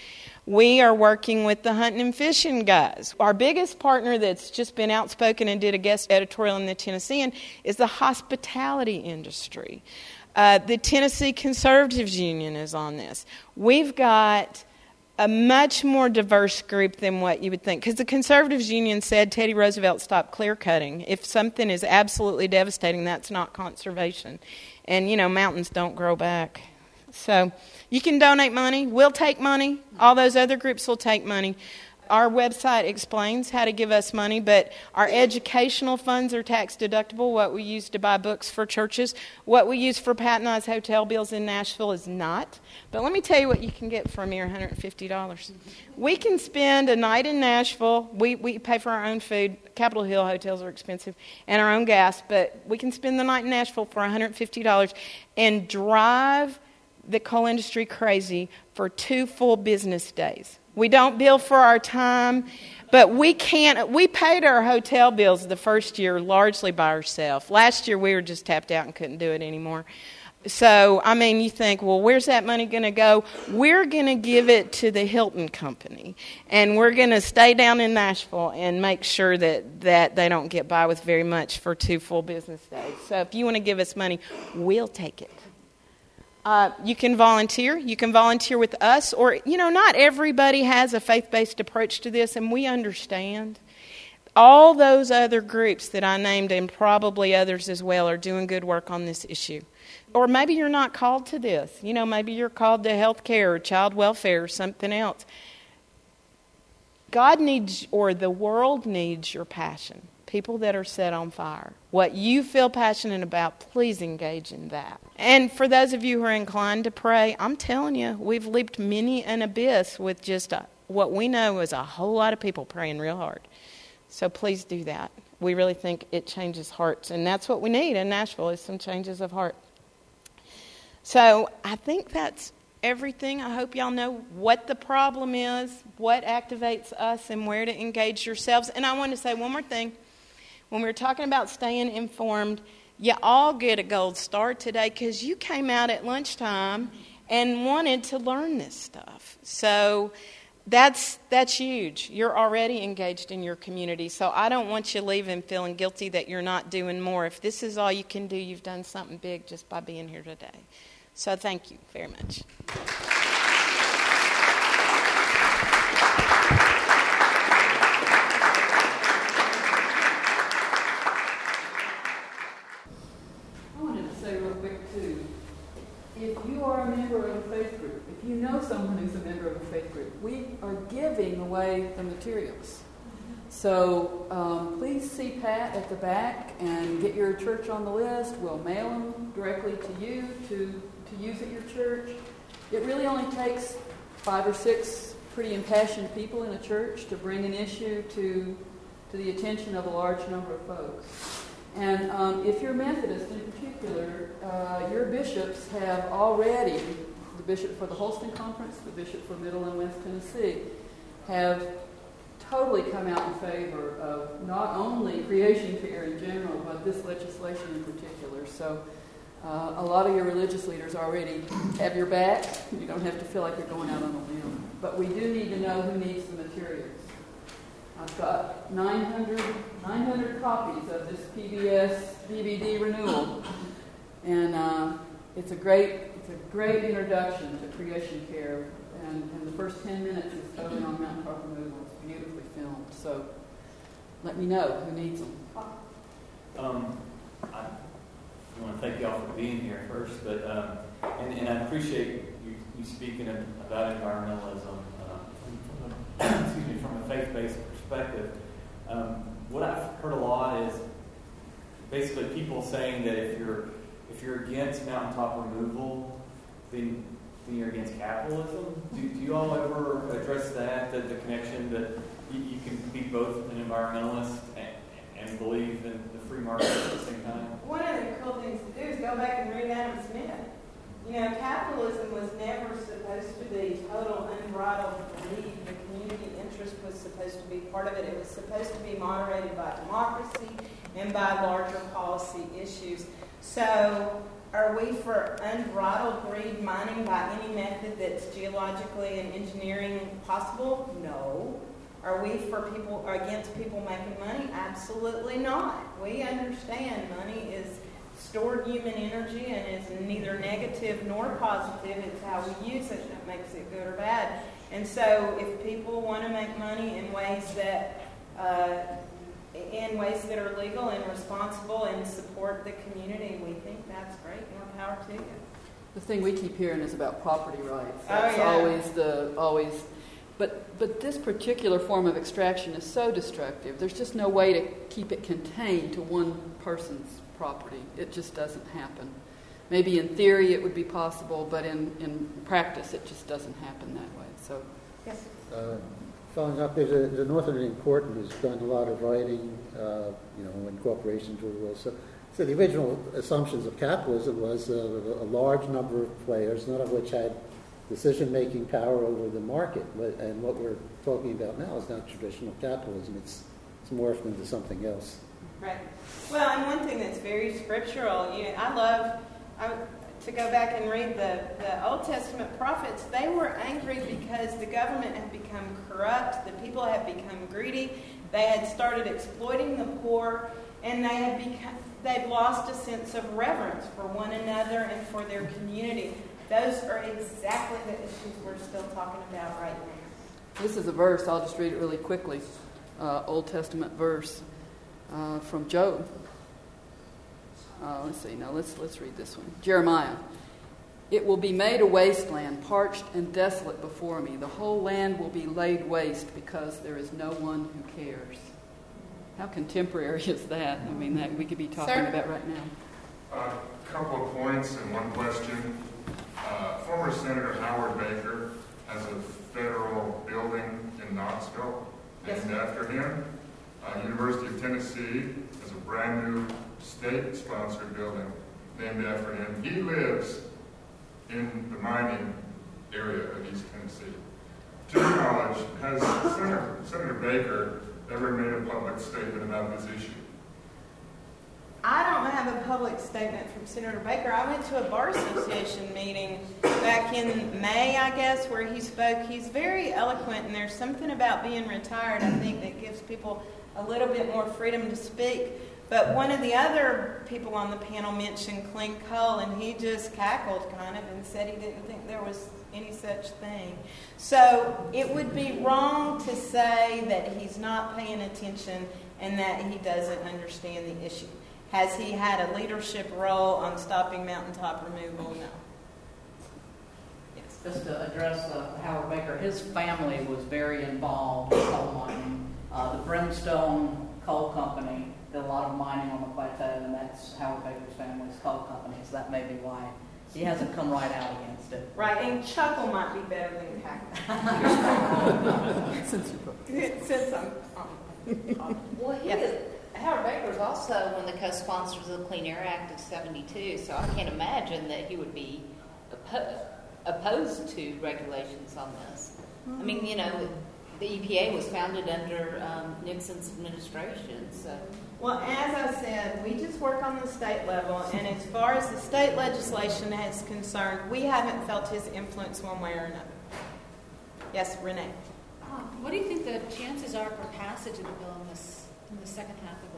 [0.50, 3.14] we are working with the hunting and fishing guys.
[3.20, 7.32] Our biggest partner that's just been outspoken and did a guest editorial in the Tennessean
[7.62, 9.80] is the hospitality industry.
[10.34, 13.26] Uh, the Tennessee Conservatives Union is on this.
[13.54, 14.64] We've got
[15.20, 17.82] a much more diverse group than what you would think.
[17.82, 21.02] Because the Conservatives Union said Teddy Roosevelt stopped clear cutting.
[21.02, 24.38] If something is absolutely devastating, that's not conservation.
[24.86, 26.62] And, you know, mountains don't grow back.
[27.12, 27.52] So
[27.90, 28.86] you can donate money.
[28.86, 29.80] We'll take money.
[29.98, 31.54] All those other groups will take money.
[32.10, 37.32] Our website explains how to give us money, but our educational funds are tax deductible.
[37.32, 41.32] What we use to buy books for churches, what we use for patronized hotel bills
[41.32, 42.58] in Nashville is not.
[42.90, 45.52] But let me tell you what you can get for a mere $150.
[45.96, 48.10] We can spend a night in Nashville.
[48.12, 49.56] We, we pay for our own food.
[49.76, 51.14] Capitol Hill hotels are expensive,
[51.46, 54.94] and our own gas, but we can spend the night in Nashville for $150
[55.36, 56.58] and drive
[57.08, 60.59] the coal industry crazy for two full business days.
[60.74, 62.46] We don't bill for our time,
[62.90, 63.90] but we can't.
[63.90, 67.50] We paid our hotel bills the first year largely by ourselves.
[67.50, 69.84] Last year we were just tapped out and couldn't do it anymore.
[70.46, 73.24] So, I mean, you think, well, where's that money going to go?
[73.50, 76.16] We're going to give it to the Hilton Company,
[76.48, 80.48] and we're going to stay down in Nashville and make sure that, that they don't
[80.48, 82.94] get by with very much for two full business days.
[83.06, 84.18] So, if you want to give us money,
[84.54, 85.39] we'll take it.
[86.44, 87.76] Uh, you can volunteer.
[87.76, 92.00] You can volunteer with us, or, you know, not everybody has a faith based approach
[92.00, 93.58] to this, and we understand.
[94.36, 98.64] All those other groups that I named, and probably others as well, are doing good
[98.64, 99.60] work on this issue.
[100.14, 101.78] Or maybe you're not called to this.
[101.82, 105.26] You know, maybe you're called to health care or child welfare or something else.
[107.10, 110.08] God needs, or the world needs your passion.
[110.30, 111.72] People that are set on fire.
[111.90, 115.00] What you feel passionate about, please engage in that.
[115.16, 118.78] And for those of you who are inclined to pray, I'm telling you, we've leaped
[118.78, 122.64] many an abyss with just a, what we know is a whole lot of people
[122.64, 123.40] praying real hard.
[124.08, 125.10] So please do that.
[125.40, 128.78] We really think it changes hearts, and that's what we need in Nashville is some
[128.78, 129.56] changes of heart.
[131.02, 132.52] So I think that's
[132.84, 133.42] everything.
[133.42, 138.26] I hope y'all know what the problem is, what activates us, and where to engage
[138.26, 138.68] yourselves.
[138.68, 139.90] And I want to say one more thing.
[140.70, 142.60] When we are talking about staying informed,
[142.96, 146.92] you all get a gold star today because you came out at lunchtime
[147.28, 149.36] and wanted to learn this stuff.
[149.42, 150.12] So
[150.68, 152.08] that's that's huge.
[152.10, 154.08] You're already engaged in your community.
[154.08, 157.26] So I don't want you leaving feeling guilty that you're not doing more.
[157.26, 160.22] If this is all you can do, you've done something big just by being here
[160.22, 160.60] today.
[161.14, 162.42] So thank you very much.
[173.76, 175.26] I wanted to say real quick too,
[176.16, 179.24] if you are a member of a faith group, if you know someone who's a
[179.24, 182.82] member of a faith group, we are giving away the materials.
[183.48, 188.36] So um, please see Pat at the back and get your church on the list.
[188.36, 192.10] We'll mail them directly to you to to use at your church.
[192.72, 193.76] It really only takes
[194.18, 198.56] five or six pretty impassioned people in a church to bring an issue to,
[199.10, 201.46] to the attention of a large number of folks.
[201.76, 206.80] And um, if you're Methodist in particular, uh, your bishops have already,
[207.36, 210.58] the bishop for the Holston Conference, the bishop for Middle and West Tennessee,
[211.26, 211.66] have
[212.50, 217.62] totally come out in favor of not only creation care in general, but this legislation
[217.76, 218.44] in particular.
[218.46, 218.82] So
[219.44, 221.42] uh, a lot of your religious leaders already
[221.78, 222.44] have your back.
[222.78, 224.64] You don't have to feel like you're going out on a limb.
[224.82, 226.88] But we do need to know who needs the materials.
[228.00, 229.40] I've got 900,
[229.82, 233.44] 900 copies of this PBS DVD renewal,
[234.24, 234.92] and uh,
[235.36, 238.66] it's a great it's a great introduction to creation care.
[239.06, 241.86] And, and the first 10 minutes is totally on mountaintop removal.
[241.86, 242.86] It's beautifully filmed.
[242.92, 243.26] So
[244.22, 245.36] let me know who needs them.
[246.58, 246.98] Um,
[247.52, 247.66] I,
[248.60, 250.78] want to thank you all for being here first, but um,
[251.20, 254.76] and, and, I appreciate you, you speaking about environmentalism.
[256.20, 258.36] Uh, excuse me, from a faith-based perspective.
[258.88, 260.74] Um, what I've heard a lot is
[261.90, 263.70] basically people saying that if you're
[264.10, 266.20] if you're against mountaintop removal,
[266.70, 267.02] then
[267.46, 268.82] then you're against capitalism.
[268.94, 270.92] Do, do you all ever address that?
[270.92, 271.98] That the connection that
[272.32, 274.68] you, can be both an environmentalist and,
[275.18, 277.46] and believe in the free market at the same time?
[277.66, 280.30] One of the cool things to do is go back and read Adam Smith.
[281.08, 285.52] You know, capitalism was never supposed to be total unbridled greed.
[285.66, 288.04] The community interest was supposed to be part of it.
[288.04, 290.48] It was supposed to be moderated by democracy
[290.96, 293.06] and by larger policy issues.
[293.40, 294.22] So,
[294.52, 300.94] are we for unbridled greed mining by any method that's geologically and engineering possible?
[301.02, 301.60] No.
[302.02, 304.48] Are we for people against people making money?
[304.52, 305.84] Absolutely not.
[306.02, 307.78] We understand money is
[308.18, 311.98] stored human energy and is neither negative nor positive.
[311.98, 314.42] It's how we use it that makes it good or bad.
[314.72, 318.00] And so, if people want to make money in ways that
[318.38, 318.78] uh,
[319.54, 324.40] in ways that are legal and responsible and support the community, we think that's great.
[324.52, 325.24] More power to you.
[325.94, 328.04] The thing we keep hearing is about property rights.
[328.04, 328.44] Oh, That's yeah.
[328.44, 329.72] always the always
[330.40, 333.78] but, but this particular form of extraction is so destructive.
[333.78, 336.32] There's just no way to keep it contained to one
[336.64, 337.82] person's property.
[337.98, 339.10] It just doesn't happen.
[339.68, 343.92] Maybe in theory it would be possible, but in, in practice it just doesn't happen
[343.92, 344.26] that way.
[344.40, 344.62] So,
[345.06, 345.26] yes.
[345.54, 345.76] Uh,
[346.34, 350.04] following up, there's a, the Northern Indian Court has done a lot of writing, uh,
[350.38, 351.80] you know, when corporations were rules.
[351.80, 351.92] So,
[352.32, 356.92] so the original assumptions of capitalism was uh, a large number of players, none of
[356.92, 357.36] which had
[357.90, 359.84] decision-making power over the market.
[360.20, 363.16] And what we're talking about now is not traditional capitalism.
[363.18, 363.42] It's,
[363.82, 365.18] it's morphed into something else.
[365.60, 365.76] Right.
[366.30, 369.20] Well, and one thing that's very scriptural, you know, I love,
[369.58, 369.72] I,
[370.24, 374.66] to go back and read the, the Old Testament prophets, they were angry because the
[374.66, 377.90] government had become corrupt, the people had become greedy,
[378.30, 380.50] they had started exploiting the poor,
[380.82, 381.74] and they had become,
[382.04, 386.14] they'd lost a sense of reverence for one another and for their community.
[386.50, 390.60] Those are exactly the issues we're still talking about right now.
[390.60, 392.40] This is a verse, I'll just read it really quickly.
[393.00, 394.42] Uh, Old Testament verse
[395.12, 396.08] uh, from Job.
[397.80, 399.46] Uh, let's see, now let's, let's read this one.
[399.62, 400.16] Jeremiah.
[401.12, 404.34] It will be made a wasteland, parched and desolate before me.
[404.36, 408.38] The whole land will be laid waste because there is no one who cares.
[409.38, 410.80] How contemporary is that?
[410.80, 412.06] I mean, that we could be talking Sir?
[412.08, 412.62] about right now.
[413.32, 413.52] A uh,
[413.92, 415.78] couple of points and one question.
[416.48, 418.50] Uh, former Senator Howard Baker
[418.86, 419.14] has a
[419.54, 421.86] federal building in Knoxville
[422.26, 423.24] Yes, named after him.
[423.84, 425.30] Uh, University of Tennessee
[425.62, 426.46] has a brand new
[426.80, 428.30] state-sponsored building
[428.78, 429.62] named after him.
[429.62, 430.40] He lives
[431.30, 432.34] in the mining
[432.92, 434.12] area of East Tennessee.
[434.92, 437.80] To your knowledge, has Senator, Senator Baker
[438.10, 440.12] ever made a public statement about this issue?
[441.82, 444.30] I don't have a public statement from Senator Baker.
[444.30, 449.26] I went to a bar association meeting back in May, I guess, where he spoke.
[449.26, 453.42] He's very eloquent, and there's something about being retired, I think, that gives people
[453.76, 455.52] a little bit more freedom to speak.
[455.88, 460.12] But one of the other people on the panel mentioned clean coal, and he just
[460.14, 463.76] cackled kind of and said he didn't think there was any such thing.
[464.18, 468.86] So it would be wrong to say that he's not paying attention
[469.18, 471.26] and that he doesn't understand the issue.
[471.70, 475.34] Has he had a leadership role on stopping mountaintop removal?
[475.34, 475.46] No.
[477.36, 477.60] Yes.
[477.62, 482.46] Just to address uh, Howard Baker, his family was very involved in coal mining.
[482.72, 487.36] Uh, the Brimstone Coal Company did a lot of mining on the plateau, and that's
[487.36, 489.88] Howard Baker's family's coal company, so that may be why
[490.34, 491.88] he hasn't come right out against it.
[491.94, 494.08] Right, and chuckle might be better than cackle.
[496.04, 496.32] Since
[497.06, 497.52] since I'm
[498.60, 498.76] on.
[498.98, 499.52] Well, he Yes.
[499.52, 499.60] was,
[500.00, 503.78] Howard Baker was also one of the co-sponsors of the Clean Air Act of 72,
[503.78, 505.62] so I can't imagine that he would be
[506.32, 506.58] oppo-
[507.06, 509.36] opposed to regulations on this.
[509.68, 510.48] I mean, you know,
[511.00, 514.76] the EPA was founded under um, Nixon's administration, so.
[515.20, 518.88] Well, as I said, we just work on the state level, and as far as
[518.90, 523.24] the state legislation is concerned, we haven't felt his influence one way or another.
[524.54, 525.10] Yes, Renee.
[526.00, 529.20] What do you think the chances are for passage of the bill in this, in
[529.20, 529.89] the second half of this session?